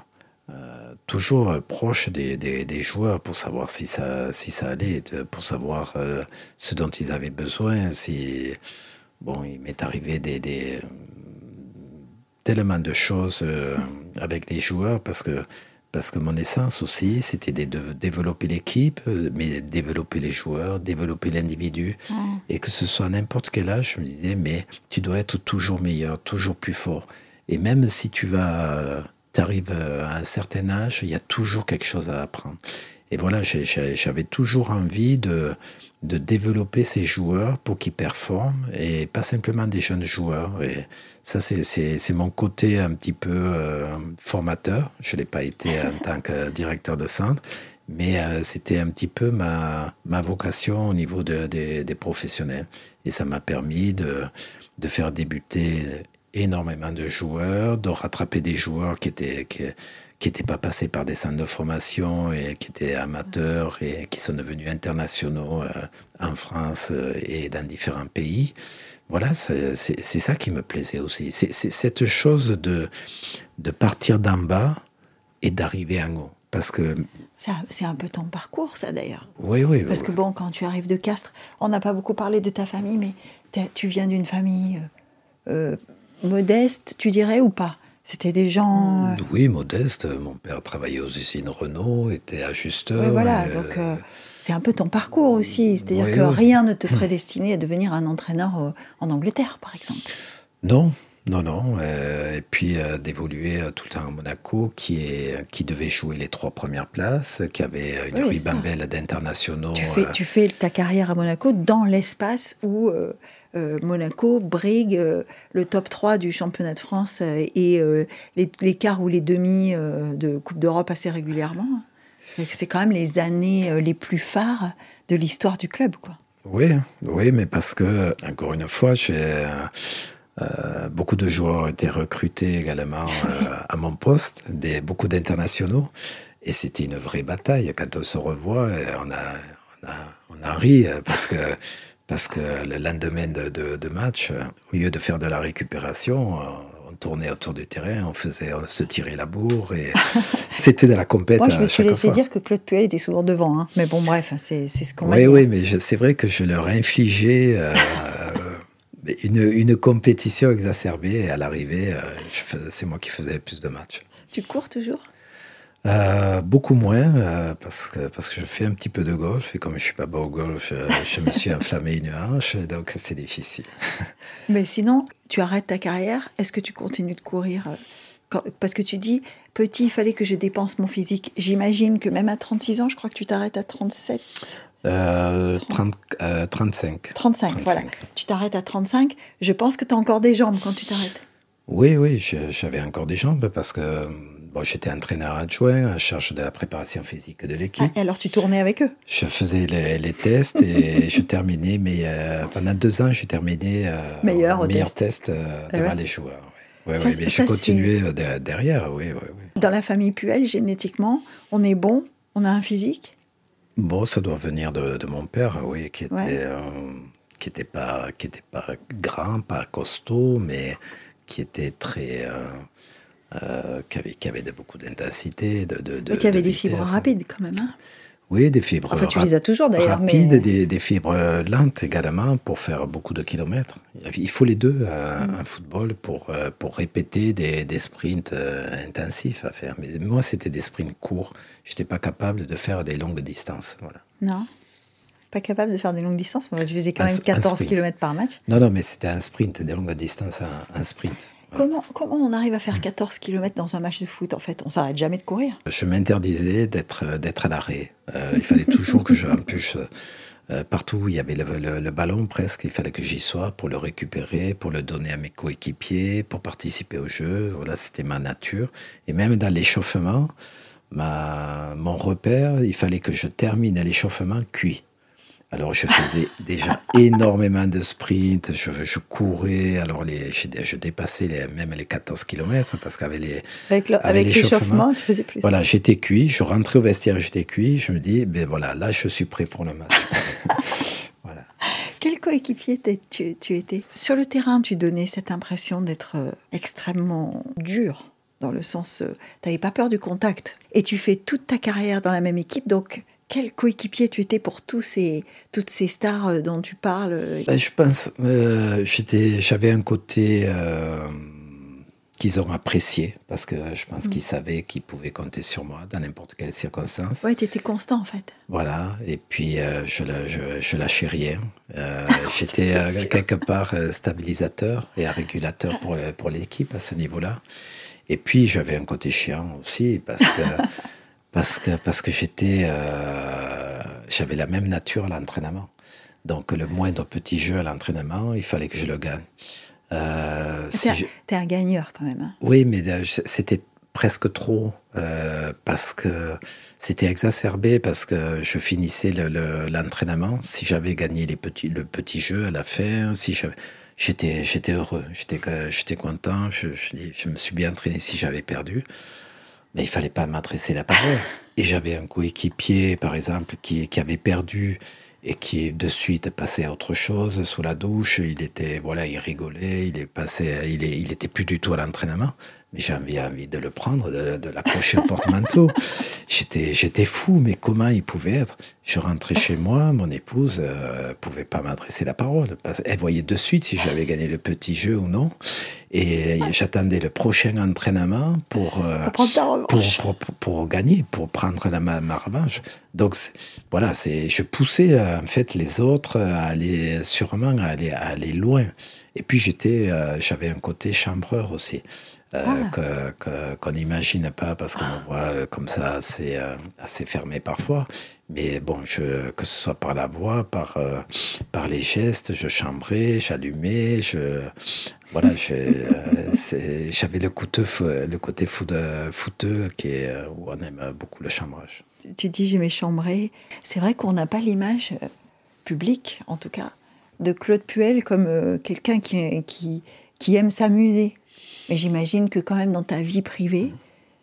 [0.51, 5.95] euh, toujours proche des, des, joueurs pour savoir si ça, si ça allait, pour savoir
[6.57, 7.93] ce dont ils avaient besoin.
[7.93, 8.55] Si
[9.21, 10.81] bon, il m'est arrivé des, des
[12.43, 13.45] tellement de choses
[14.17, 15.45] avec des joueurs parce que
[15.93, 21.97] parce que mon essence aussi, c'était de développer l'équipe, mais développer les joueurs, développer l'individu.
[22.49, 25.39] Et que ce soit à n'importe quel âge, je me disais, mais tu dois être
[25.39, 27.07] toujours meilleur, toujours plus fort.
[27.49, 29.05] Et même si tu vas,
[29.37, 32.59] arrives à un certain âge, il y a toujours quelque chose à apprendre.
[33.11, 35.57] Et voilà, j'avais toujours envie de,
[36.03, 40.63] de développer ces joueurs pour qu'ils performent et pas simplement des jeunes joueurs.
[40.63, 40.87] Et
[41.31, 43.87] ça, c'est mon côté un petit peu euh,
[44.19, 44.91] formateur.
[44.99, 47.41] Je ne l'ai pas été en tant que directeur de centre,
[47.89, 52.67] mais euh, c'était un petit peu ma, ma vocation au niveau de, des professionnels.
[53.05, 54.25] Et ça m'a permis de,
[54.79, 56.03] de faire débuter
[56.35, 59.45] énormément de joueurs, de rattraper des joueurs qui étaient...
[59.45, 59.65] Qui,
[60.19, 64.21] qui n'étaient pas passés par des centres de formation et qui étaient amateurs et qui
[64.21, 65.69] sont devenus internationaux euh,
[66.21, 68.53] en France et dans différents pays.
[69.11, 71.33] Voilà, c'est ça qui me plaisait aussi.
[71.33, 72.89] C'est cette chose de,
[73.59, 74.77] de partir d'en bas
[75.43, 76.31] et d'arriver en haut.
[76.51, 76.95] Parce que.
[77.69, 79.29] C'est un peu ton parcours, ça d'ailleurs.
[79.39, 79.85] Oui, oui.
[79.85, 82.67] Parce que bon, quand tu arrives de Castres, on n'a pas beaucoup parlé de ta
[82.67, 83.15] famille, mais
[83.75, 84.81] tu viens d'une famille
[85.49, 85.77] euh,
[86.23, 87.79] modeste, tu dirais, ou pas?
[88.11, 89.07] C'était des gens.
[89.07, 90.05] Euh, oui, modestes.
[90.05, 93.05] Mon père travaillait aux usines Renault, était ajusteur.
[93.05, 93.95] Oui, voilà, donc euh,
[94.43, 95.79] c'est un peu ton parcours aussi.
[95.79, 100.11] C'est-à-dire que rien ne te prédestinait à devenir un entraîneur euh, en Angleterre, par exemple.
[100.65, 100.91] Non,
[101.27, 101.79] non, non.
[101.81, 106.51] et puis d'évoluer tout le temps à Monaco, qui, est, qui devait jouer les trois
[106.51, 109.73] premières places, qui avait une ribambelle d'internationaux.
[109.73, 113.13] Tu fais, tu fais ta carrière à Monaco dans l'espace où euh,
[113.55, 117.83] Monaco brigue euh, le top 3 du championnat de France euh, et
[118.37, 121.83] les, quarts ou les demi de Coupe d'Europe assez régulièrement.
[122.49, 124.71] C'est quand même les années les plus phares
[125.09, 125.97] de l'histoire du club.
[125.97, 126.17] Quoi.
[126.45, 126.67] Oui,
[127.03, 128.93] oui, mais parce que, encore une fois,
[130.93, 133.07] beaucoup de joueurs ont été recrutés également
[133.69, 134.45] à mon poste,
[134.83, 135.89] beaucoup d'internationaux.
[136.43, 137.73] Et c'était une vraie bataille.
[137.77, 138.69] Quand on se revoit,
[139.05, 139.35] on a,
[139.83, 139.95] on a,
[140.31, 141.37] on a ri parce que
[142.11, 144.33] parce que le lendemain de, de, match,
[144.73, 146.39] au lieu de faire de la récupération,
[146.91, 149.93] on tournait autour du terrain, on faisait, on se tirait la bourre et
[150.59, 151.39] c'était de la compète.
[151.39, 152.11] Moi, je me suis laissé fois.
[152.11, 153.69] dire que Claude Puel était souvent devant, hein.
[153.77, 156.43] mais bon, bref, c'est ce qu'on m'a Oui, oui, mais je- c'est vrai que je
[156.43, 157.73] leur infligeais euh,
[159.23, 162.01] une, une compétition exacerbée et à l'arrivée, euh,
[162.71, 164.03] c'est moi qui faisais le plus de matchs.
[164.33, 165.01] Tu cours toujours?
[165.87, 169.55] Euh, beaucoup moins euh, parce, que, parce que je fais un petit peu de golf
[169.55, 170.75] et comme je suis pas bon au golf, je,
[171.05, 173.65] je me suis inflammé une hanche, donc c'est difficile.
[174.51, 177.75] Mais sinon, tu arrêtes ta carrière, est-ce que tu continues de courir euh,
[178.29, 179.23] quand- Parce que tu dis,
[179.55, 181.33] petit, il fallait que je dépense mon physique.
[181.39, 184.21] J'imagine que même à 36 ans, je crois que tu t'arrêtes à 37,
[184.85, 187.13] Euh, 30, euh, 35.
[187.15, 187.83] 35, voilà.
[188.15, 191.21] Tu t'arrêtes à 35, je pense que tu as encore des jambes quand tu t'arrêtes.
[191.69, 192.19] Oui, oui,
[192.51, 194.09] j'avais encore des jambes parce que
[194.53, 197.85] bon, j'étais entraîneur adjoint en charge de la préparation physique de l'équipe.
[197.95, 198.91] Ah, et alors tu tournais avec eux?
[199.07, 203.85] Je faisais les, les tests et je terminais, mais euh, pendant deux ans, j'ai terminé
[203.89, 205.95] euh, Meilleur meilleur test euh, Ah devant ouais.
[205.97, 206.53] les joueurs.
[206.87, 206.99] Ouais.
[206.99, 209.45] Ça, ouais, mais ça, je continuais euh, de- derrière, oui, oui, oui.
[209.61, 211.23] Dans la famille Puel, génétiquement,
[211.53, 213.17] on est bon, on a un physique?
[213.77, 216.59] Bon, ça doit venir de, de mon père, oui, qui était, euh,
[217.39, 218.67] qui était pas, qui était pas
[219.01, 220.77] grand, pas costaud, mais
[221.27, 222.49] qui était très, euh,
[223.43, 226.79] euh, qui avait, qui avait de, beaucoup d'intensité, de, de, de avais de des fibres
[226.81, 227.55] rapides quand même.
[227.61, 227.75] hein.
[228.33, 229.99] Oui, des fibres Enfin, tu les as toujours d'ailleurs.
[229.99, 230.39] rapides, mais...
[230.39, 233.79] des, des fibres lentes également pour faire beaucoup de kilomètres.
[234.17, 235.41] Il faut les deux euh, Mm.
[235.41, 239.75] en football pour, euh, pour répéter des, des sprints euh, intensifs à faire.
[239.79, 241.33] Mais moi, c'était des sprints courts.
[241.65, 243.77] Je n'étais pas capable de faire des longues distances.
[243.81, 243.99] Voilà.
[244.23, 244.47] Non
[245.33, 247.55] Pas capable de faire des longues distances Moi, je faisais quand même s- un 14
[247.55, 247.69] sprint.
[247.69, 248.39] km par match.
[248.47, 250.49] Non, non, mais c'était un sprint, des longues distances, un,
[250.81, 251.27] un sprint.
[251.55, 254.63] Comment, comment on arrive à faire 14 km dans un match de foot en fait?
[254.65, 255.59] On s'arrête jamais de courir.
[255.67, 257.93] Je m'interdisais d'être euh, à l'arrêt.
[258.15, 259.27] Euh, il fallait toujours que je
[260.51, 263.53] euh, partout où il y avait le, le- ballon presque, il fallait que j'y sois
[263.53, 267.53] pour le récupérer, pour le donner à mes coéquipiers, pour participer au jeu.
[267.55, 268.69] Voilà, c'était ma nature.
[269.07, 270.29] Et même dans l'échauffement,
[270.93, 274.83] mon repère, il fallait que je termine l'échauffement cuit.
[275.53, 281.27] Alors je faisais déjà énormément de sprints, je, je courais, alors les, je, je dépassais
[281.27, 283.43] les- même les 14 km parce qu'avec les,
[284.05, 285.41] Avec l'échauffement, tu faisais plus.
[285.41, 288.93] voilà, j'étais cuit, je rentrais au vestiaire, j'étais cuit, je me dis, ben voilà, là
[288.93, 289.91] je suis prêt pour le match.
[291.25, 291.45] voilà.
[291.99, 292.81] Quel coéquipier
[293.11, 293.83] tu, tu étais?
[293.95, 298.05] Sur le terrain, tu donnais cette impression d'être euh, extrêmement dur,
[298.41, 299.03] dans le sens,
[299.43, 300.57] tu n'avais pas peur du contact.
[300.73, 304.39] Et tu fais toute ta carrière dans la même équipe, donc quel coéquipier tu étais
[304.41, 308.85] pour tous ces, toutes ces stars euh, dont tu parles euh, Ben, je pense, euh,
[308.85, 311.07] j'avais un côté euh,
[312.19, 316.01] qu'ils ont apprécié parce que je pense qu'ils savaient qu'ils pouvaient compter sur moi dans
[316.01, 317.23] n'importe quelle circonstance.
[317.23, 318.33] Ouais, tu étais constant en fait.
[318.49, 321.41] Voilà, et puis euh, je, la- je, je lâchais rien.
[321.77, 322.07] Euh,
[322.37, 327.41] J'étais quelque part stabilisateur et régulateur pour, pour l'équipe à ce niveau-là.
[328.09, 330.43] Et puis j'avais un côté chiant aussi parce que,
[331.33, 335.69] parce que, parce que j'étais, euh, j'avais la même nature à l'entraînement.
[336.25, 339.23] Donc le moindre petit jeu à l'entraînement, il fallait que je le gagne.
[339.93, 340.89] Euh, si
[341.27, 342.21] T'es je- un gagneur quand même.
[342.23, 342.35] hein.
[342.41, 343.61] oui, mais euh, c'était
[343.93, 346.37] presque trop euh, parce que
[346.79, 350.39] c'était exacerbé parce que je finissais le- le- l'entraînement.
[350.45, 353.37] si j'avais gagné les petits, le petit jeu à la fin, si
[353.97, 356.51] j'étais j'étais heureux, j'étais content.
[356.51, 358.85] Je, je, dis, je me suis bien entraîné si j'avais perdu,
[359.75, 361.19] mais il fallait pas m'adresser la parole.
[361.57, 364.79] Et j'avais un coéquipier, par exemple, qui, qui avait perdu
[365.23, 368.19] et qui de suite passait à autre chose sous la douche.
[368.19, 371.75] Il était, voilà, il rigolait, il est passé, il, est, il était plus du tout
[371.75, 372.33] à l'entraînement.
[372.73, 375.69] Mais j'avais envie de le prendre, de, de l'accrocher au porte-manteau.
[376.29, 378.57] J'étais, j'étais fou, mais comment il pouvait être?
[378.85, 382.57] Je rentrais chez moi, mon épouse euh, pouvait pas m'adresser la parole.
[382.85, 385.33] Elle voyait de suite si j'avais gagné le petit jeu ou non.
[385.91, 389.07] Et j'attendais le prochain entraînement pour, euh,
[390.39, 392.63] Pour gagner, pour prendre la, ma, ma revanche.
[392.95, 393.17] Donc
[393.73, 398.33] voilà, c'est, je poussais en fait les autres à aller sûrement à aller, à aller
[398.33, 398.67] loin.
[399.17, 401.83] Et puis j'étais, euh, j'avais un côté chambreur aussi.
[402.35, 403.57] Euh, Ah.
[403.61, 407.87] qu'on n'imagine pas parce qu'on me voit euh, comme ça assez, euh, assez fermé parfois.
[408.33, 411.01] Mais bon, je, que ce soit par la voix, par, euh,
[411.51, 414.41] par les gestes, je chambrais, j'allumais, je,
[415.13, 415.31] voilà,
[416.91, 421.83] j'avais le, côté fou- le côté footeux qui est, où on aime beaucoup le chambrage.
[422.17, 423.31] Tu dis j'aimais chambrer.
[423.63, 424.93] C'est vrai qu'on n'a pas l'image
[425.65, 426.71] publique, en tout cas,
[427.19, 429.83] de Claude Puel comme euh, quelqu'un qui, qui,
[430.19, 431.17] qui aime s'amuser.
[431.71, 433.73] Mais j'imagine que quand même dans ta vie privée,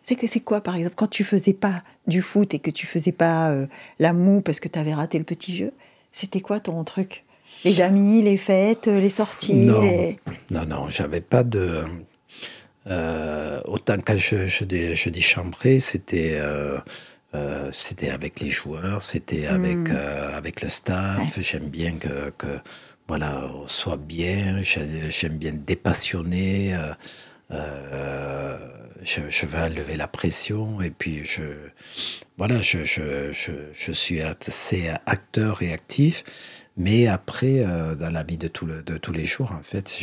[0.04, 2.86] c'est que c'est quoi par exemple quand tu faisais pas du foot et que tu
[2.86, 3.66] faisais pas euh,
[3.98, 5.72] la moue parce que tu avais raté le petit jeu,
[6.12, 7.24] c'était quoi ton truc?
[7.64, 10.18] Les amis, les fêtes, les sorties Non, les-
[10.50, 11.84] non, non, j'avais pas de.
[13.66, 16.40] autant quand je, je, dis, je dis chambrer, c'était
[17.72, 19.96] c'était avec les joueurs, c'était avec, Mm.
[20.34, 21.38] avec le staff.
[21.40, 22.46] J'aime bien que, que,
[23.06, 26.74] voilà, on soit bien, j'ai- j'aime bien dépassionner.
[26.74, 26.92] euh,
[27.50, 28.58] euh,
[29.02, 31.42] je, je veux enlever la pression et puis je,
[32.36, 36.24] voilà, je, je, je, suis assez acteur et actif.
[36.76, 39.98] Mais après, euh, dans la vie de, tout le- de tous les jours, en fait,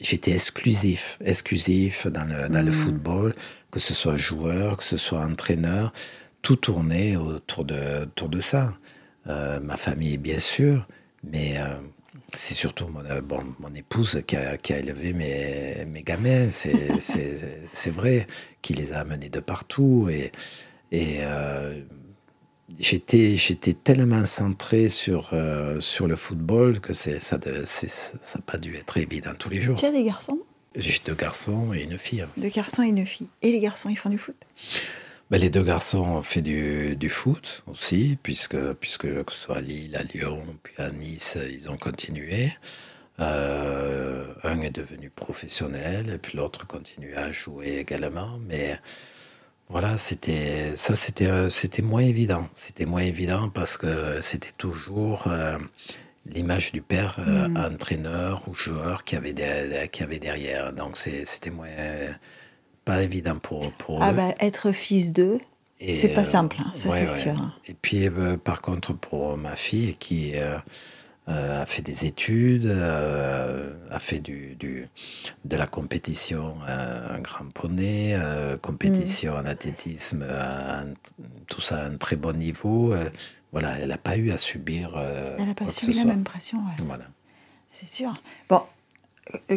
[0.00, 3.34] j'étais exclusif, exclusif dans le, dans le football,
[3.70, 5.92] que ce soit joueur, que ce soit entraîneur,
[6.42, 8.74] tout tournait autour de, autour de ça.
[9.28, 10.86] Euh, ma famille, bien sûr,
[11.22, 11.56] mais
[12.34, 16.50] c'est surtout mon, euh, bon, mon épouse qui a, qui a élevé mes, mes gamins,
[16.50, 18.26] c'est vrai,
[18.62, 20.08] qui les a amenés de partout.
[20.10, 20.32] Et,
[20.92, 21.80] et euh,
[22.78, 23.36] j'étais
[23.72, 29.50] tellement centré sur, euh, sur le football que ça n'a pas dû être évident tous
[29.50, 29.78] les jours.
[29.78, 30.38] Tu as des garçons?
[30.76, 32.26] J'ai deux garçons et une fille.
[32.36, 33.28] Deux garçons et une fille.
[33.42, 34.36] Et les garçons, ils font du foot?
[35.30, 39.56] Ben, les deux garçons ont fait du, du foot aussi, puisque, puisque que ce soit
[39.56, 42.52] à Lille, à Lyon, puis à Nice, ils ont continué.
[43.20, 48.38] Euh, un est devenu professionnel, et puis l'autre continue à jouer également.
[48.46, 48.78] Mais
[49.68, 52.48] voilà, c'était ça, c'était euh, c'était moins évident.
[52.54, 55.58] C'était moins évident parce que c'était toujours euh,
[56.26, 59.34] l'image du père euh, entraîneur ou joueur qui avait,
[59.90, 60.72] qui avait derrière.
[60.72, 61.68] Donc c'était moins
[62.84, 64.14] pas évident pour, pour Ah eux.
[64.14, 65.40] bah, être fils d'eux,
[65.80, 67.34] c'est pas euh, simple, hein, ça ouais, c'est ouais.
[67.36, 67.58] sûr.
[67.66, 70.58] Et puis, euh, par contre, pour ma fille qui euh,
[71.26, 74.88] a fait des études, a fait du, du-
[75.44, 78.18] de la compétition en grand poney,
[78.60, 80.92] compétition en athlétisme, un-
[81.48, 82.94] tout ça à un très bon niveau.
[83.52, 84.92] voilà, elle n'a pas eu à subir.
[84.96, 86.84] euh, Elle n'a pas subi la même pression, ouais.
[86.84, 87.04] Voilà.
[87.72, 88.20] c'est sûr.
[88.48, 88.62] Bon,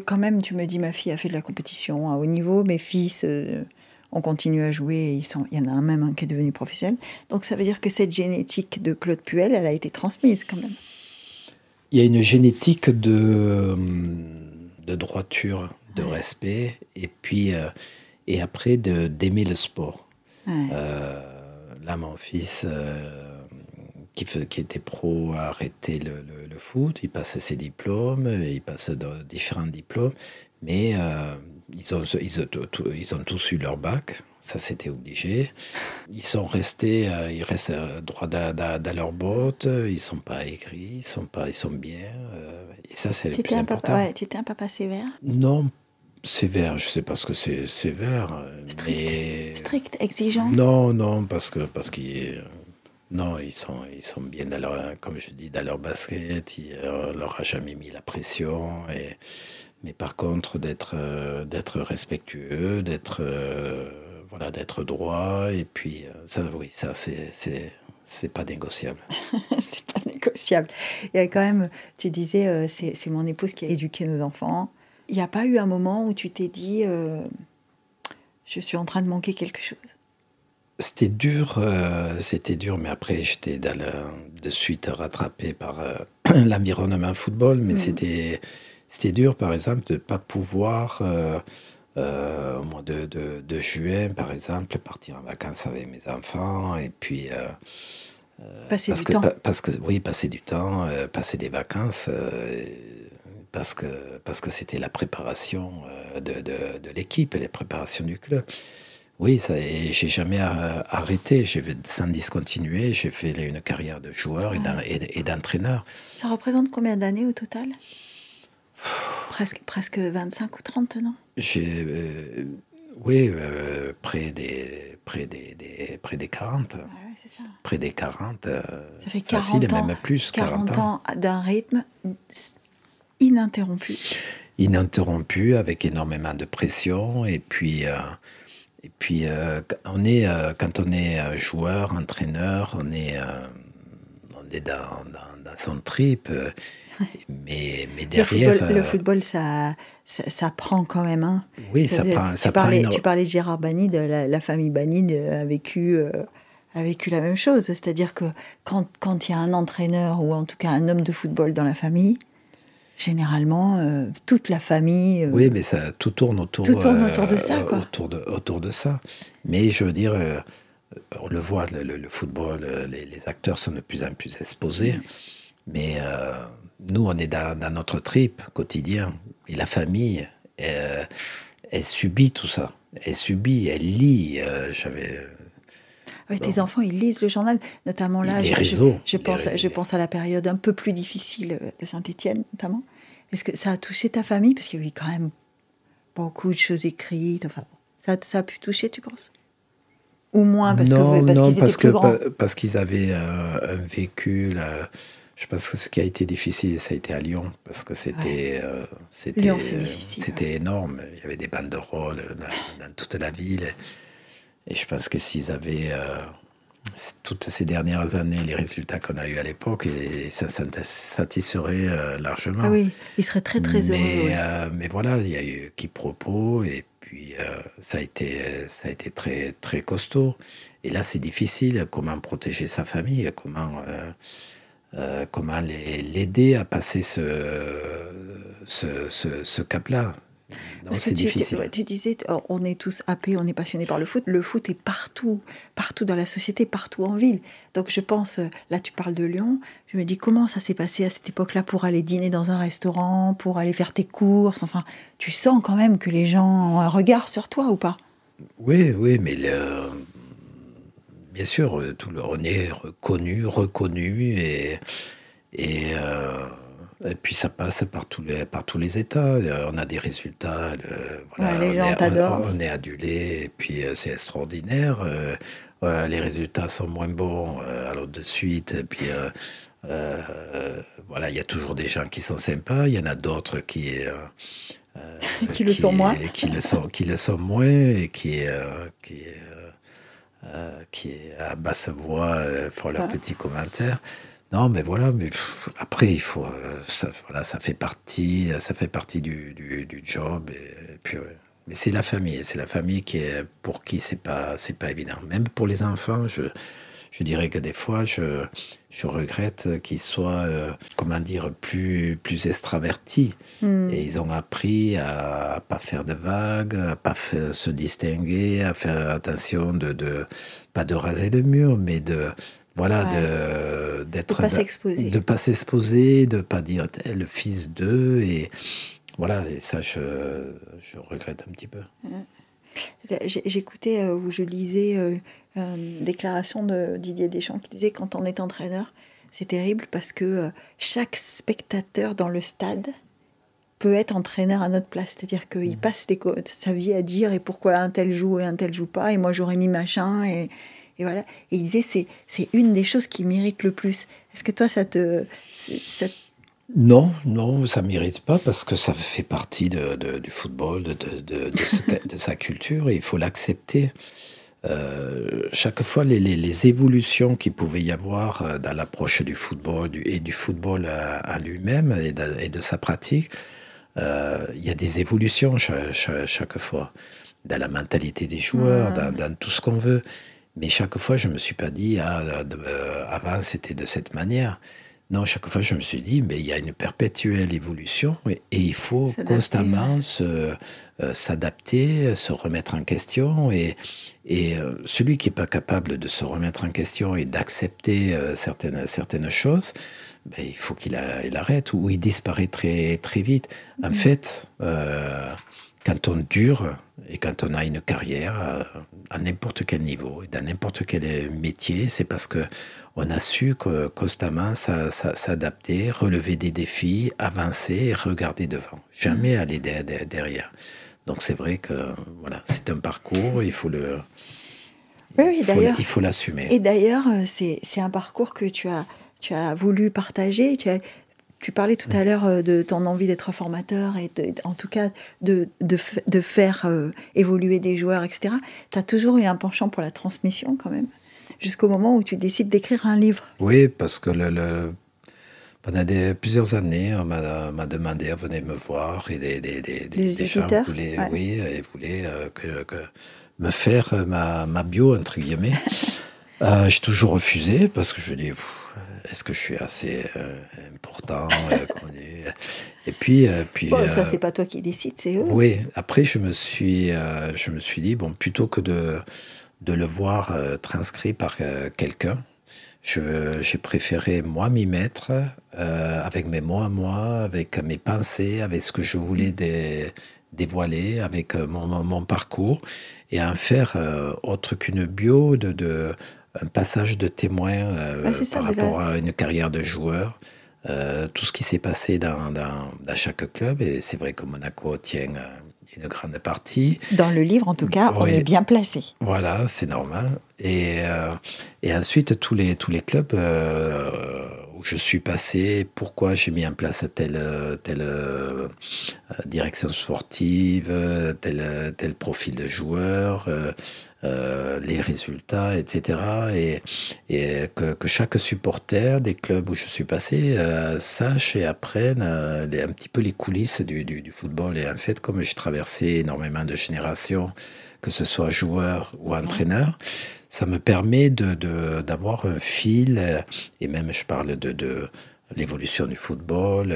[0.06, 2.64] quand même, tu me dis, ma fille a fait de la compétition à haut niveau,
[2.64, 3.64] mes fils euh,
[4.12, 6.24] ont continué à jouer, et ils sont, il y en a un même un qui
[6.26, 6.98] est devenu professionnel.
[7.30, 10.58] Donc ça veut dire que cette génétique de Claude Puel, elle a été transmise quand
[10.58, 10.74] même.
[11.92, 13.78] Il y a une génétique de,
[14.86, 16.12] de droiture, de Ouais.
[16.18, 17.68] respect, et puis euh,
[18.28, 20.08] et après d'aimer le sport.
[20.46, 20.68] Ouais.
[20.72, 21.20] Euh,
[21.86, 23.27] là, mon fils, euh,
[24.26, 27.00] qui, qui était pro, a arrêté le, le- le foot.
[27.04, 30.14] Il passe ses diplômes, il passe de- différents diplômes,
[30.62, 31.36] mais euh,
[31.78, 32.48] ils, ont, ils, ont,
[32.96, 34.22] ils ont tous eu leur bac.
[34.42, 35.52] Ça, c'était obligé.
[36.10, 39.66] Ils sont restés, euh, ils restent euh, droit dans, leurs bottes.
[39.66, 42.08] Ils ne sont pas aigris, ils sont, pas, ils sont bien.
[42.34, 43.92] euh, et ça, c'est le Tu plus étais un, important.
[43.92, 45.06] papa, ouais, tu étais un papa sévère?
[45.22, 45.70] Non,
[46.24, 48.34] sévère, je sais pas ce que c'est sévère.
[48.34, 48.98] euh, Strict.
[48.98, 50.50] mais- Strict, exigeant?
[50.50, 52.42] Non, non, parce que parce qu'ils
[53.10, 56.58] non, ils sont ils sont bien dans leur comme je dis dans leur basket.
[56.58, 58.84] Il euh, leur a jamais mis la pression
[59.84, 61.46] mais par contre d'être euh,
[61.76, 63.90] respectueux, d'être euh,
[64.30, 67.32] voilà d'être droit et puis ça oui ça c'est
[68.04, 69.00] c'est pas négociable.
[69.62, 70.70] c'est pas négociable.
[71.14, 74.72] Il y quand même, tu disais, c'est c'est mon épouse qui a éduqué nos enfants.
[75.10, 76.84] Il n'y a pas eu un moment où tu t'es dit,
[78.46, 79.97] je suis en train de manquer quelque chose?
[80.80, 83.58] C'était dur, euh, c'était dur, mais après j'étais
[84.44, 85.96] de suite rattrapé par euh,
[86.46, 87.78] l'environnement football, mais Mhm.
[87.78, 88.42] c'était
[88.88, 91.40] c'était dur, par exemple, de ne pas pouvoir, euh,
[92.60, 96.90] au mois de, de- de juin, par exemple, partir en vacances avec mes enfants, et
[96.90, 97.30] puis...
[98.70, 99.22] Passer parce du que, temps.
[99.22, 102.10] pa- parce que oui, passer du temps, passer des vacances,
[103.52, 105.72] parce que parce que c'était la préparation
[106.16, 108.44] de, de, de l'équipe et la préparation du club.
[109.20, 114.00] Oui, ça, et j'ai jamais euh, arrêté, j'ai fait- sans discontinuer, j'ai fait une carrière
[114.00, 115.86] de joueur et d'en- et- d'entraîneur.
[116.18, 117.70] Ça représente combien d'années au total?
[119.30, 121.16] Presque, presque 25 ou 30, non?
[121.36, 122.46] J'ai, euh,
[123.06, 126.88] oui, euh, près des, près des, des- près des 40, Ouais, ouais,
[127.20, 127.42] c'est ça.
[127.64, 128.62] près des 40, euh,
[129.04, 131.84] Ça fait 40 facile, et ans, même plus, 40, 40 ans d'un rythme
[133.20, 133.98] ininterrompu.
[134.60, 137.26] ininterrompu, avec énormément de pression.
[137.26, 137.86] Et puis,
[138.88, 143.16] et puis euh, on est, euh, quand on est euh, joueur, entraîneur, on est,
[144.34, 146.30] on est dans, dans- dans son trip.
[147.30, 148.54] mais, mais Le derrière.
[148.54, 149.76] football, le football, ça,
[150.06, 151.24] ça, ça prend quand même.
[151.24, 151.44] Hein.
[151.74, 152.32] oui, ça prend.
[152.32, 155.46] tu, Ça prend parlais, éno- tu parlais de Gérard Banide, la, la famille Banide a
[155.46, 156.00] vécu,
[156.74, 157.66] a vécu la même chose.
[157.66, 158.26] C'est-à-dire que
[158.64, 161.54] quand quand il y a un entraîneur ou en tout cas un homme de football
[161.54, 162.18] dans la famille,
[162.98, 165.24] généralement, euh, toute la famille.
[165.24, 167.78] euh, Oui, mais ça, tout tourne autour, Tout tourne autour de ça, euh, quoi.
[167.80, 169.00] Autour de, autour de ça.
[169.46, 170.40] Mais je veux dire, euh,
[171.22, 174.12] on le voit, le, le- le football, euh, les, les acteurs sont de plus en
[174.14, 174.96] plus exposés.
[175.68, 176.34] Mais euh,
[176.90, 179.14] nous, on est dans, dans notre trip quotidien.
[179.48, 180.28] Et la famille,
[180.62, 181.04] euh,
[181.72, 182.74] elle subit tout ça.
[183.06, 184.40] Elle subit, elle lit.
[184.72, 185.20] J'avais.
[186.36, 188.42] Tes enfants, ils lisent le journal, notamment là.
[188.42, 188.96] Les je, réseaux.
[189.06, 192.84] Je, pense, je pense à la période un peu plus difficile de Saint-Étienne, notamment.
[193.32, 194.54] Est-ce que ça a touché ta famille?
[194.54, 195.30] Parce qu'il y a eu quand même
[196.16, 197.46] beaucoup de choses écrites.
[197.46, 197.64] Enfin,
[198.06, 199.32] ça, ça a pu toucher, tu penses?
[200.34, 202.78] Ou moins parce non, que parce non, qu'ils parce étaient plus que, grands parce qu'ils
[202.78, 204.54] avaient euh, un vécu.
[204.54, 204.90] Là,
[205.36, 207.94] je pense que ce qui a été difficile, ça a été à Lyon, parce que
[207.94, 211.02] c'était euh, c'était Lyon, euh, c'était énorme.
[211.14, 213.74] Il y avait des banderoles dans, dans toute la ville.
[214.68, 216.20] Et je pense que s'ils avaient euh,
[217.24, 219.88] toutes ces dernières années, les résultats qu'on a eu à l'époque,
[220.30, 222.64] ça, ça satisferait euh, largement.
[222.66, 224.26] Ah oui, ils seraient très très mais, heureux.
[224.26, 224.36] ouais.
[224.38, 227.36] euh, mais voilà, il y a eu quiproquo et puis
[227.80, 230.36] ça a été ça a été très très costaud.
[230.84, 231.86] Et là, c'est difficile.
[231.90, 233.84] Comment protéger sa famille Comment
[235.32, 237.22] comment l'aider à passer ce
[238.66, 240.12] ce, ce, ce cap-là
[240.90, 241.70] Parce que c'est tu, difficile.
[241.72, 244.24] tu disais, oh, on est tous happés, on est passionnés par le foot.
[244.26, 245.42] Le foot est partout,
[245.76, 247.40] partout dans la société, partout en ville.
[247.74, 250.74] Donc je pense, euh, là tu parles de Lyon, je me dis comment ça s'est
[250.74, 254.64] passé à cette époque-là pour aller dîner dans un restaurant, pour aller faire tes courses?
[254.64, 254.84] Enfin,
[255.18, 257.98] tu sens quand même que les gens ont un regard sur toi ou pas?
[258.60, 259.90] Oui, oui, mais le-
[261.34, 264.80] bien sûr, euh, tout le, on est reconnu, reconnu, et,
[265.54, 266.48] et, euh,
[267.06, 269.20] et puis ça passe par tous les, par tous les états.
[269.24, 270.72] Euh, On a des résultats,
[271.38, 272.42] voilà, Ouais, les on, gens est, t'adorent.
[272.44, 275.02] on, on est adulé, et puis euh, c'est extraordinaire.
[275.04, 275.36] Euh,
[276.08, 279.30] les résultats sont moins bons, euh, alors de suite, et puis euh,
[279.86, 283.16] euh, voilà, il y a toujours des gens qui sont sympas, il y en a
[283.16, 284.06] d'autres qui...
[284.06, 284.14] euh,
[284.98, 285.20] euh,
[285.54, 286.16] Qui le sont moins.
[286.34, 289.70] qui le sont, qui le sont moins et qui, euh, qui, euh,
[290.46, 293.08] euh, qui à basse voix euh, font leurs Ouais.
[293.08, 294.00] petits commentaires.
[294.52, 295.12] Non, mais voilà.
[295.12, 299.54] Mais pff, après, il faut, euh, ça, voilà, ça fait partie, ça fait partie du,
[299.54, 300.50] du, du job.
[300.52, 301.38] Et, et puis, ouais.
[301.68, 304.90] Mais c'est la famille, c'est la famille qui est pour qui c'est pas, c'est pas
[304.90, 305.18] évident.
[305.28, 306.44] Même pour les enfants, je,
[307.12, 308.46] je dirais que des fois, je,
[308.90, 313.34] je regrette qu'ils soient, euh, comment dire, plus, plus extravertis.
[313.62, 313.90] Hmm.
[313.90, 318.64] Et ils ont appris à, à pas faire de vagues, à pas faire- se distinguer,
[318.64, 320.26] à faire attention de, de
[320.74, 322.30] pas de raser le mur, mais de
[322.78, 324.06] voilà Ouais.
[324.06, 325.10] d'être De pas s'exposer.
[325.10, 328.50] de pas s'exposer, de pas dire T'es le fils d'eux et
[329.18, 330.00] voilà et ça je,
[330.80, 331.80] je regrette un petit peu.
[333.26, 335.16] J'écoutais euh, ou je lisais euh,
[335.58, 338.94] euh, une déclaration de Didier Deschamps qui disait quand on est entraîneur,
[339.32, 342.88] c'est terrible parce que euh, chaque spectateur dans le stade
[343.80, 345.16] peut être entraîneur à notre place.
[345.18, 348.56] C'est-à-dire qu'il passe des sa vie à dire et pourquoi un tel joue et un
[348.56, 350.50] tel joue pas, et moi j'aurais mis machin, et,
[351.00, 351.22] et voilà.
[351.52, 354.08] Et il disait c'est c'est une des choses qui mérite le plus.
[354.34, 355.26] Est-ce que toi ça te.
[356.76, 360.84] Non, non, ça ne mérite pas parce que ça fait partie de, de- du football,
[360.84, 363.92] de, de, sa culture et il faut l'accepter.
[364.66, 369.36] Euh, chaque fois, les, les- les évolutions qu'il pouvait y avoir euh, dans l'approche du
[369.36, 373.30] football du- et du football à, à lui-même et de, et de sa pratique,
[373.98, 376.92] euh, il y a des évolutions cha- cha- chaque, fois
[377.46, 380.04] dans la mentalité des joueurs, dans, dans tout ce qu'on veut.
[380.60, 383.86] Mais chaque fois, je ne me suis pas dit, ah, de- euh, avant c'était de
[383.86, 384.60] cette manière.
[385.10, 388.42] Non, chaque fois, je me suis dit, mais il y a une perpétuelle évolution et,
[388.52, 393.50] et il faut S'adapter, constamment se, euh, s'adapter, se remettre en question.
[393.52, 393.78] Et,
[394.26, 398.36] et euh, celui qui n'est pas capable de se remettre en question et d'accepter euh,
[398.36, 399.74] certaines, certaines choses,
[400.26, 403.48] ben, il faut qu'il il arrête ou il disparaît très, très vite.
[403.82, 405.32] En fait, euh,
[405.88, 406.76] quand on dure
[407.10, 408.64] et quand on a une carrière euh,
[409.10, 412.44] à n'importe quel niveau et dans n'importe quel métier, c'est parce que
[412.98, 413.56] on a su
[413.96, 418.80] constamment s'a- s'a- s'adapter, relever des défis, avancer et regarder devant.
[418.92, 420.52] Jamais aller de- de- derrière.
[421.06, 421.74] Donc c'est vrai que
[422.22, 424.00] voilà, c'est un parcours, il faut le,
[425.18, 425.76] Oui, oui, il faut- d'ailleurs.
[425.80, 426.48] il faut l'assumer.
[426.52, 428.86] Et d'ailleurs, euh, c'est c'est un parcours que tu as,
[429.22, 430.58] tu as voulu partager.
[430.58, 430.80] Tu, as-
[431.40, 434.68] tu parlais tout à l'heure euh, de ton envie d'être formateur et de- en tout
[434.68, 434.90] cas
[435.22, 435.78] de, de,
[436.08, 438.34] de faire euh, évoluer des joueurs, etc.
[438.72, 440.88] Tu as toujours eu un penchant pour la transmission quand même,
[441.40, 443.24] jusqu'au moment où tu décides d'écrire un livre.
[443.40, 444.74] Oui, parce que le, le-
[445.62, 449.62] pendant des- plusieurs années, on m'a m'a demandé à venir me voir et des, des,
[449.62, 451.10] des, Des des gens éditeurs, voulaient, ouais.
[451.12, 452.78] oui, et voulaient euh, que, que
[453.40, 455.54] me faire ma, ma bio, entre guillemets.
[456.44, 458.67] Euh, J'ai toujours refusé parce que je dis, pff,
[459.12, 460.40] est-ce que je suis assez euh,
[460.74, 462.34] important euh, dire
[462.86, 465.26] Et puis, euh, puis Bon, ça, c'est pas toi qui décides, c'est eux.
[465.30, 469.00] oui, après, je me suis, je me suis dit, bon, plutôt que de,
[469.62, 471.38] de le voir transcrit par
[471.78, 472.18] quelqu'un,
[472.82, 475.12] j'ai préféré, moi, m'y mettre
[475.58, 479.92] euh, avec mes mots à moi, avec mes pensées, avec ce que je voulais dé-
[480.34, 482.62] dévoiler avec mon, mon, parcours
[483.12, 483.76] et à en faire
[484.24, 485.96] autre qu'une bio de, de,
[486.42, 487.74] un passage de témoin
[488.32, 490.20] par rapport à une carrière de joueur.
[491.14, 493.62] tout ce qui s'est passé dans, dans, dans, chaque club.
[493.62, 495.20] Et c'est vrai que Monaco tient une
[495.88, 496.80] grande partie.
[496.94, 498.82] Dans le livre, en tout cas, on est bien placé.
[499.02, 500.20] Voilà, c'est normal.
[500.40, 501.12] Et, euh,
[501.64, 504.28] et ensuite, tous les, tous les clubs euh,
[504.58, 507.20] où je suis passé, pourquoi j'ai mis en place telle,
[507.64, 508.48] telle euh,
[509.26, 510.74] direction sportive,
[511.22, 513.26] tel, tel profil de joueur.
[513.28, 513.52] Euh,
[514.04, 516.00] les résultats, etc.
[516.34, 516.62] Et,
[517.10, 522.02] et que, que, chaque supporter des clubs où je suis passé euh, sache et apprenne
[522.02, 524.58] euh, un petit peu les coulisses du, du, football.
[524.58, 527.32] Et en fait, comme j'ai traversé énormément de générations,
[527.82, 529.78] que ce soit joueur ou entraîneur,
[530.30, 533.24] ça me permet d'avoir de, un fil,
[533.62, 534.90] et même je parle de, de
[535.36, 536.74] l'évolution du football,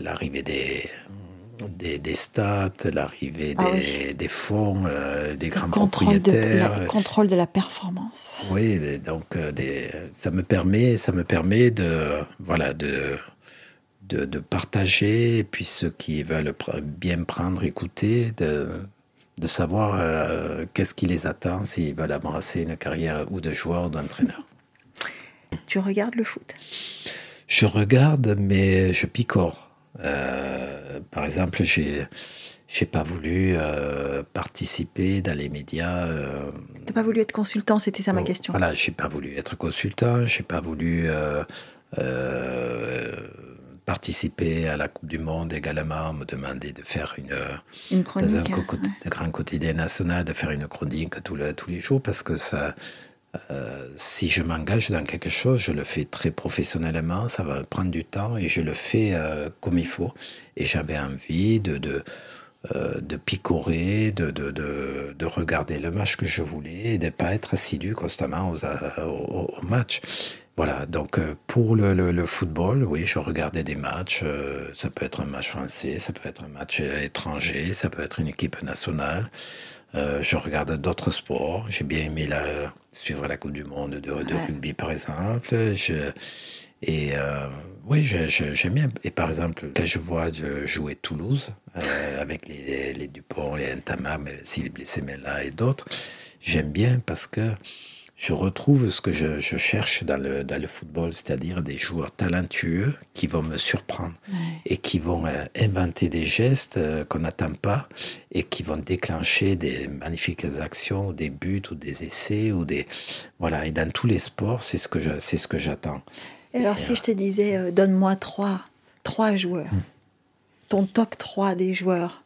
[0.00, 0.88] l'arrivée des
[1.68, 3.64] des, stats, l'arrivée ah
[4.14, 6.80] des, fonds, euh, des grands propriétaires.
[6.80, 8.40] le contrôle de la performance.
[8.50, 9.52] Oui, donc euh,
[10.14, 13.18] ça me permet, ça me permet de, voilà, de,
[14.02, 18.68] de, partager, et puis ceux qui veulent bien prendre, écouter, de,
[19.38, 23.86] de savoir euh, qu'est-ce qui les attend s'ils veulent embrasser une carrière ou de joueur
[23.86, 24.46] ou d'entraîneur.
[25.66, 26.54] Tu regardes le foot?
[27.46, 29.65] Je regarde, mais je picore.
[30.00, 32.06] Euh, par exemple, j'ai
[32.68, 36.06] j'ai pas voulu euh, participer dans les médias.
[36.06, 36.50] Euh,
[36.84, 38.52] T'as pas voulu être consultant, c'était ça ma oh, question.
[38.52, 41.08] Voilà, j'ai pas voulu être consultant, j'ai pas voulu
[43.84, 47.36] participer à la Coupe du Monde également, me demander de faire une,
[47.92, 52.02] une chronique, dans un grand quotidien national, de faire une chronique tous, tous les jours
[52.02, 52.74] parce que ça,
[53.50, 57.90] euh, si je m'engage dans quelque chose, je le fais très professionnellement, ça va prendre
[57.90, 60.12] du temps et je le fais euh, comme il faut.
[60.56, 62.02] Et j'avais envie de, de,
[62.74, 67.10] euh, de picorer, de, de, de, regarder le match que je voulais et de ne
[67.10, 70.00] pas être assidu constamment aux, aux, matchs.
[70.56, 74.24] Voilà, donc pour le, le, le, football, oui, je regardais des matchs.
[74.72, 78.20] ça peut être un match français, ça peut être un match étranger, ça peut être
[78.20, 79.30] une équipe nationale.
[79.96, 81.66] Euh, je regarde d'autres sports.
[81.68, 85.74] J'ai bien aimé la, suivre la Coupe du Monde de, de rugby, par exemple.
[85.74, 86.12] Je,
[86.82, 87.48] et euh,
[87.86, 88.88] oui, j'aime bien.
[89.04, 90.28] Et par exemple, quand je vois
[90.64, 95.50] jouer Toulouse euh, avec les, les, Dupont, les Ntama, s'il est blessé, mais là et
[95.50, 95.86] d'autres,
[96.40, 97.52] j'aime bien parce que
[98.16, 102.94] je retrouve ce que je, cherche dans le, dans le football, c'est-à-dire des joueurs talentueux
[103.12, 104.14] qui vont me surprendre
[104.64, 107.88] et qui vont euh, inventer des gestes euh, qu'on n'attend pas
[108.32, 112.86] et qui vont déclencher des magnifiques actions, ou des buts, ou des essais, ou des
[113.38, 113.66] voilà.
[113.66, 116.00] Et dans tous les sports, c'est ce que c'est ce que j'attends.
[116.54, 118.62] Et alors, si je te disais, euh, donne-moi trois,
[119.02, 119.82] trois joueurs, hmm.
[120.70, 122.24] ton top 3 des joueurs,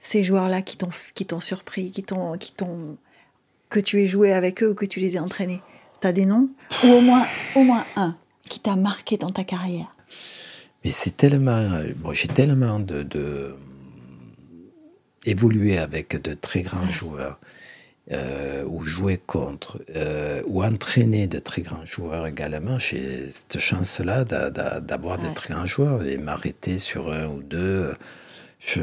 [0.00, 2.98] ces joueurs-là qui t'ont qui t'ont surpris, qui t'ont qui t'ont
[3.68, 5.60] que tu aies joué avec eux ou que tu les aies entraînés
[6.00, 6.48] Tu as des noms
[6.84, 8.16] Ou au moins, au moins un
[8.48, 9.94] qui t'a marqué dans ta carrière?
[10.84, 11.82] Mais c'est tellement.
[11.96, 13.54] Bon, j'ai tellement de, de,
[15.24, 17.38] évolué avec de très grands joueurs.
[18.10, 22.78] Euh, ou jouer contre, euh, ou entraîner de très grands joueurs également.
[22.78, 27.92] J'ai cette chance-là d'avoir de très grands joueurs et m'arrêter sur un ou deux.
[28.60, 28.80] Je,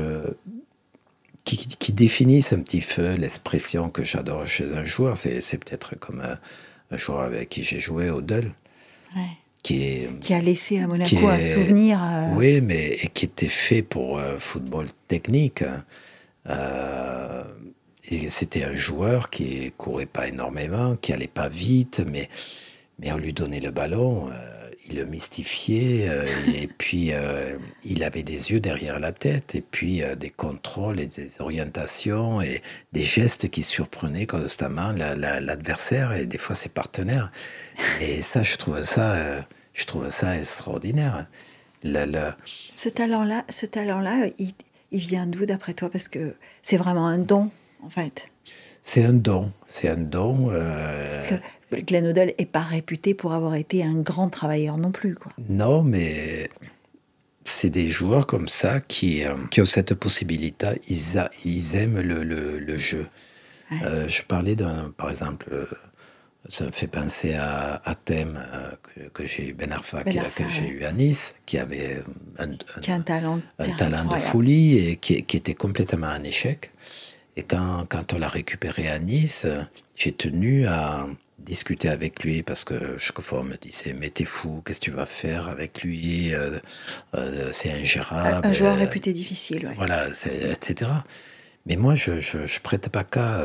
[1.45, 5.17] qui, définissent un petit peu l'expression que j'adore chez un joueur.
[5.17, 8.51] C'est peut-être comme un, joueur avec qui j'ai joué au Dull.
[9.63, 11.99] Qui, qui, a laissé à Monaco un souvenir.
[12.03, 15.63] Euh, oui, mais qui était fait pour un football technique.
[16.47, 17.43] Euh,
[18.07, 22.29] et c'était un joueur qui courait pas énormément, qui allait pas vite, mais,
[22.99, 24.29] mais on lui donnait le ballon.
[24.29, 24.54] Euh,
[24.87, 29.61] il le mystifiait, euh, et puis euh, il avait des yeux derrière la tête, et
[29.61, 32.61] puis euh, des contrôles et des orientations, et
[32.93, 37.31] des gestes qui surprenaient constamment l'adversaire et des fois ses partenaires.
[38.01, 41.27] Et ça, je trouve ça, je trouve ça extraordinaire.
[41.83, 44.53] Ce talent-là, ce talent-là, il,
[44.91, 45.89] il vient d'où d'après toi?
[45.89, 47.51] Parce que c'est vraiment un don,
[47.83, 48.27] en fait.
[48.87, 50.51] C'est un don, c'est un don.
[50.51, 51.35] Parce que
[51.81, 55.15] Glenn Odell n'est pas réputé pour avoir été un grand travailleur non plus.
[55.15, 55.31] Quoi.
[55.49, 56.49] Non, mais
[57.45, 60.67] c'est des joueurs comme ça qui, euh, qui ont cette possibilité.
[60.89, 63.05] Ils, ils aiment le, le, jeu.
[63.71, 65.65] Euh, je parlais d'un, par exemple, euh,
[66.49, 68.39] ça me fait penser à, à Thème
[69.13, 72.03] que, j'ai eu, Ben Arfa, ben que j'ai eu à Nice, qui avait
[72.37, 72.51] un,
[72.87, 76.71] un talent, un talent de folie et qui, qui, était complètement un échec.
[77.37, 79.45] Et quand, quand on l'a récupéré à Nice,
[79.95, 81.07] j'ai tenu à,
[81.45, 84.85] discuter avec lui parce que chaque fois on me disait mais t'es fou, qu'est-ce que
[84.85, 86.59] tu vas faire avec lui, euh,
[87.15, 88.45] euh, c'est ingérable.
[88.45, 89.73] Un joueur réputé difficile, ouais.
[89.75, 90.91] Voilà, etc.
[91.67, 93.41] Mais moi, je, je, prête pas cas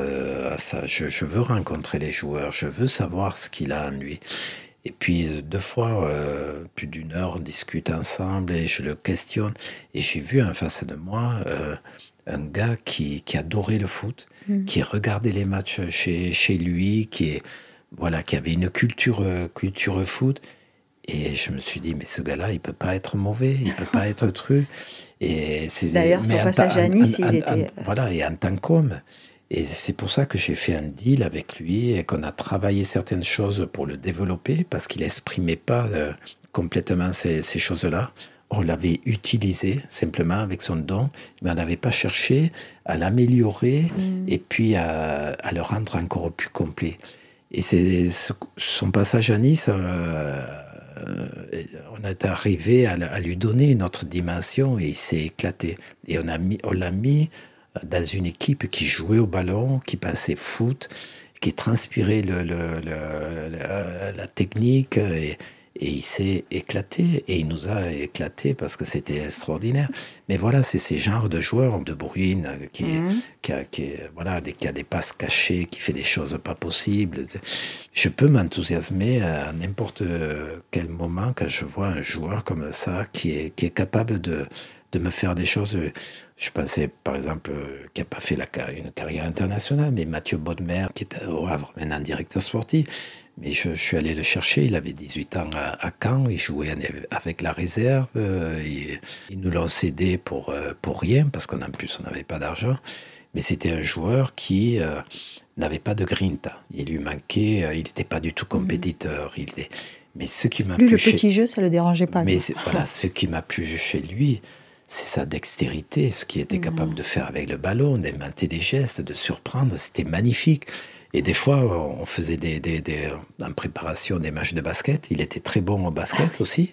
[0.50, 0.84] à ça.
[0.84, 4.20] Je, je, veux rencontrer les joueurs, je veux savoir ce qu'il a en lui.
[4.84, 6.10] Et puis deux fois,
[6.74, 9.54] plus d'une heure, on discute ensemble et je le questionne.
[9.94, 11.36] Et j'ai vu en face de moi
[12.26, 14.64] un gars qui, qui, adorait le foot, mm.
[14.64, 17.42] qui regardait les matchs chez, chez lui, qui, est,
[17.96, 20.40] voilà, qui avait une culture, culture foot.
[21.06, 23.84] Et je me suis dit, mais ce gars-là, il peut pas être mauvais, il peut
[23.84, 24.66] pas être truc.
[25.20, 27.66] Et D'ailleurs, son passage à Nice, il était...
[27.84, 29.00] voilà, et en tant qu'homme.
[29.50, 32.84] Et c'est pour ça que j'ai fait un deal avec lui et qu'on a travaillé
[32.84, 36.12] certaines choses pour le développer, parce qu'il n'exprimait pas euh,
[36.52, 38.12] complètement ces, ces choses-là
[38.50, 41.10] on l'avait utilisé simplement avec son don,
[41.42, 42.52] mais on n'avait pas cherché
[42.84, 44.24] à l'améliorer mm.
[44.28, 46.98] et puis à, le rendre encore plus complet.
[47.52, 48.08] Et c'est
[48.56, 50.46] son passage à Nice, euh,
[51.92, 55.76] on est arrivé à, lui donner une autre dimension et il s'est éclaté.
[56.06, 56.58] Et on l'a mis,
[56.92, 57.30] mis
[57.84, 60.88] dans une équipe qui jouait au ballon, qui passait foot,
[61.40, 62.42] qui transpirait le,
[64.16, 64.98] la technique.
[64.98, 65.38] Et,
[65.80, 69.88] et il s'est éclaté, et il nous a éclaté parce que c'était extraordinaire.
[70.28, 73.20] Mais voilà, c'est ces genres de joueurs, de Bruyne, qui, mhm.
[73.40, 76.54] qui, a, qui, voilà, des, qui a des passes cachées, qui fait des choses pas
[76.54, 77.24] possibles.
[77.94, 80.02] Je peux m'enthousiasmer à n'importe
[80.70, 84.46] quel moment quand je vois un joueur comme ça qui est, qui est capable de,
[84.92, 85.78] de me faire des choses.
[86.36, 87.52] Je pensais, par exemple,
[87.94, 91.72] qui n'a pas fait la, une carrière internationale, mais Mathieu Bodmer, qui est au Havre,
[91.76, 92.86] maintenant directeur sportif,
[93.40, 96.70] mais je, suis allé le chercher, il avait 18 ans à, Caen, il jouait
[97.10, 98.62] avec la réserve, euh,
[99.30, 102.76] ils nous l'ont cédé pour, euh, pour rien, parce qu'en plus on n'avait pas d'argent.
[103.34, 105.00] Mais c'était un joueur qui euh,
[105.56, 106.60] n'avait pas de grinta.
[106.74, 109.32] Il lui manquait, il n'était pas du tout compétiteur.
[109.36, 109.68] Il était...
[110.16, 112.24] Mais ce qui m'a le petit jeu, ça le dérangeait pas.
[112.24, 114.42] Mais voilà, ce qui m'a plu chez lui,
[114.88, 119.00] c'est sa dextérité, ce qu'il était capable de faire avec le ballon, d'inventer des gestes,
[119.00, 119.76] de surprendre.
[119.76, 120.66] C'était magnifique.
[121.12, 123.08] Et des fois, on faisait des, des, des,
[123.42, 125.08] en préparation des matchs de basket.
[125.10, 126.70] Il était très bon au basket aussi.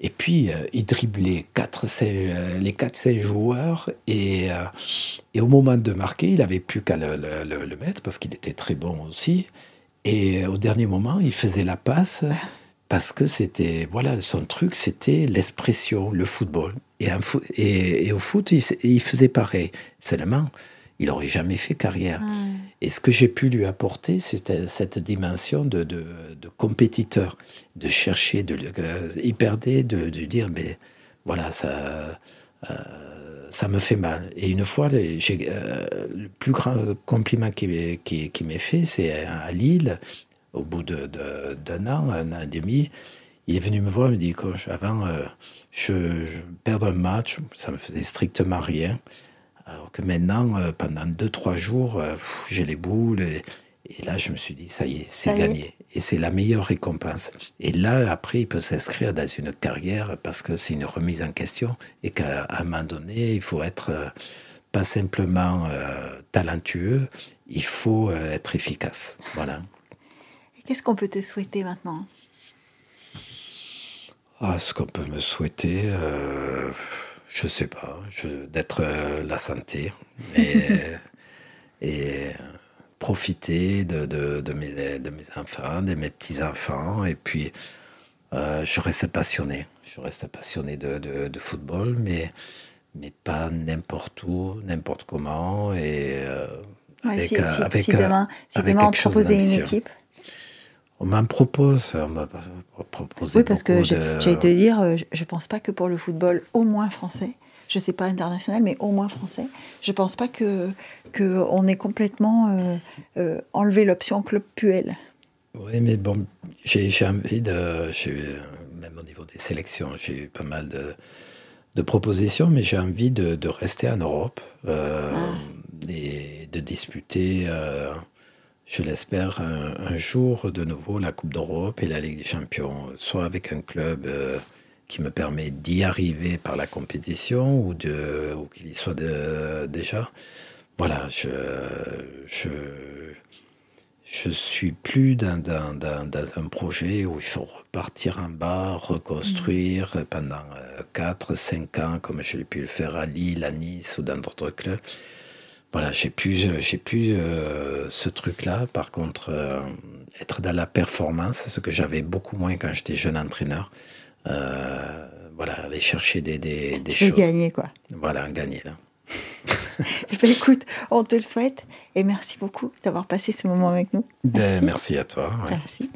[0.00, 3.90] Et puis, euh, il driblait quatre, euh, les 4-5 joueurs.
[4.06, 4.64] Et, euh,
[5.34, 8.34] et, au moment de marquer, il n'avait plus qu'à le, le, le, mettre parce qu'il
[8.34, 9.48] était très bon aussi.
[10.04, 12.24] Et au dernier moment, il faisait la passe
[12.88, 16.72] parce que c'était, voilà, son truc, c'était l'expression, le football.
[17.00, 17.08] Et,
[17.54, 19.70] et, et, au foot, il, il faisait pareil.
[20.00, 20.48] Seulement,
[20.98, 22.20] il n'aurait jamais fait carrière.
[22.80, 26.04] Et ce que j'ai pu lui apporter, c'était cette dimension de, de,
[26.56, 27.36] compétiteur,
[27.76, 30.78] de chercher, de euh, y perdre, de, de, dire, mais
[31.24, 32.18] voilà, ça,
[32.70, 32.74] euh,
[33.50, 34.30] ça me fait mal.
[34.36, 39.24] Et une fois, j'ai, euh, le plus grand compliment qui, m'est qui, qui fait, c'est
[39.24, 39.98] à Lille,
[40.52, 42.90] au bout d'un an, un an et demi,
[43.46, 45.06] il est venu me voir, il me dit, coach, avant,
[45.70, 48.98] je, je perds un match, ça me faisait strictement rien.
[49.68, 52.16] Alors que maintenant, euh, pendant deux, trois jours, euh,
[52.48, 53.20] j'ai les boules.
[53.20, 53.42] Et,
[54.04, 55.74] là, je me suis dit, ça y est, c'est gagné.
[55.94, 57.32] Et c'est la meilleure récompense.
[57.60, 61.32] Et là, après, il peut s'inscrire dans une carrière parce que c'est une remise en
[61.32, 64.08] question et qu'à un moment donné, il faut être euh,
[64.72, 65.66] pas simplement
[66.30, 67.08] talentueux,
[67.46, 69.16] il faut être efficace.
[69.34, 69.62] Voilà.
[70.66, 72.06] Qu'est-ce qu'on peut te souhaiter maintenant?
[74.40, 75.84] Ah, Ce qu'on peut me souhaiter,
[77.28, 78.00] je sais pas,
[78.50, 79.92] d'être euh, la santé
[80.36, 80.62] et,
[81.82, 82.30] et
[82.98, 87.04] profiter de, de, de, mes, de mes enfants, de mes petits-enfants.
[87.04, 87.52] Et puis,
[88.32, 89.66] euh, je reste passionné.
[89.82, 92.32] Je reste passionné de, de, football, mais,
[92.94, 95.72] mais pas n'importe où, n'importe comment.
[95.74, 96.46] Et, euh,
[97.04, 97.36] avec, si,
[97.82, 99.88] si, demain, si demain on te proposait une équipe
[101.00, 102.28] on m'en propose, on m'a
[102.90, 103.38] proposé.
[103.38, 106.42] Oui, parce que j'allais te dire, euh, je ne pense pas que pour le football,
[106.54, 107.30] au moins français,
[107.68, 109.46] je ne sais pas international, mais au moins français,
[109.80, 110.70] je ne pense pas que
[111.16, 112.76] qu'on ait complètement euh,
[113.16, 114.96] euh, enlevé l'option club Puel.
[115.54, 116.26] Oui, mais bon,
[116.64, 117.90] j'ai envie de,
[118.80, 120.94] même au niveau des sélections, j'ai eu pas mal de,
[121.74, 125.10] de propositions, mais j'ai envie de, de, rester en Europe ah.
[125.88, 127.46] et de disputer
[128.68, 133.24] je l'espère, un, jour de nouveau la Coupe d'Europe et la Ligue des Champions, soit
[133.24, 134.38] avec un club euh,
[134.88, 138.94] qui me permet d'y arriver par la compétition ou, de, ou qu'il y soit
[139.66, 140.10] déjà.
[140.76, 141.30] Voilà, je,
[142.26, 142.50] je,
[144.04, 149.96] je suis plus dans, dans, dans, un projet où il faut repartir en bas, reconstruire
[150.10, 150.44] pendant
[150.92, 154.02] 4, euh, 5 ans, comme je l'ai pu le faire à Lille, à Nice ou
[154.02, 154.78] dans d'autres clubs
[155.72, 158.66] voilà, j'ai plus, j'ai plus euh, ce truc-là.
[158.72, 159.60] Par contre, euh,
[160.20, 163.70] être dans la performance, ce que j'avais beaucoup moins quand j'étais jeune entraîneur.
[164.26, 165.06] Euh,
[165.36, 167.12] voilà, aller chercher des, des, des choses.
[167.12, 167.70] gagner, quoi.
[167.90, 168.72] Voilà, gagner là.
[170.20, 171.64] Ben, écoute, on te le souhaite
[171.94, 174.04] et merci beaucoup d'avoir passé ce moment avec nous.
[174.24, 175.30] Ben, merci à toi.
[175.44, 175.50] ouais.
[175.50, 175.90] Merci.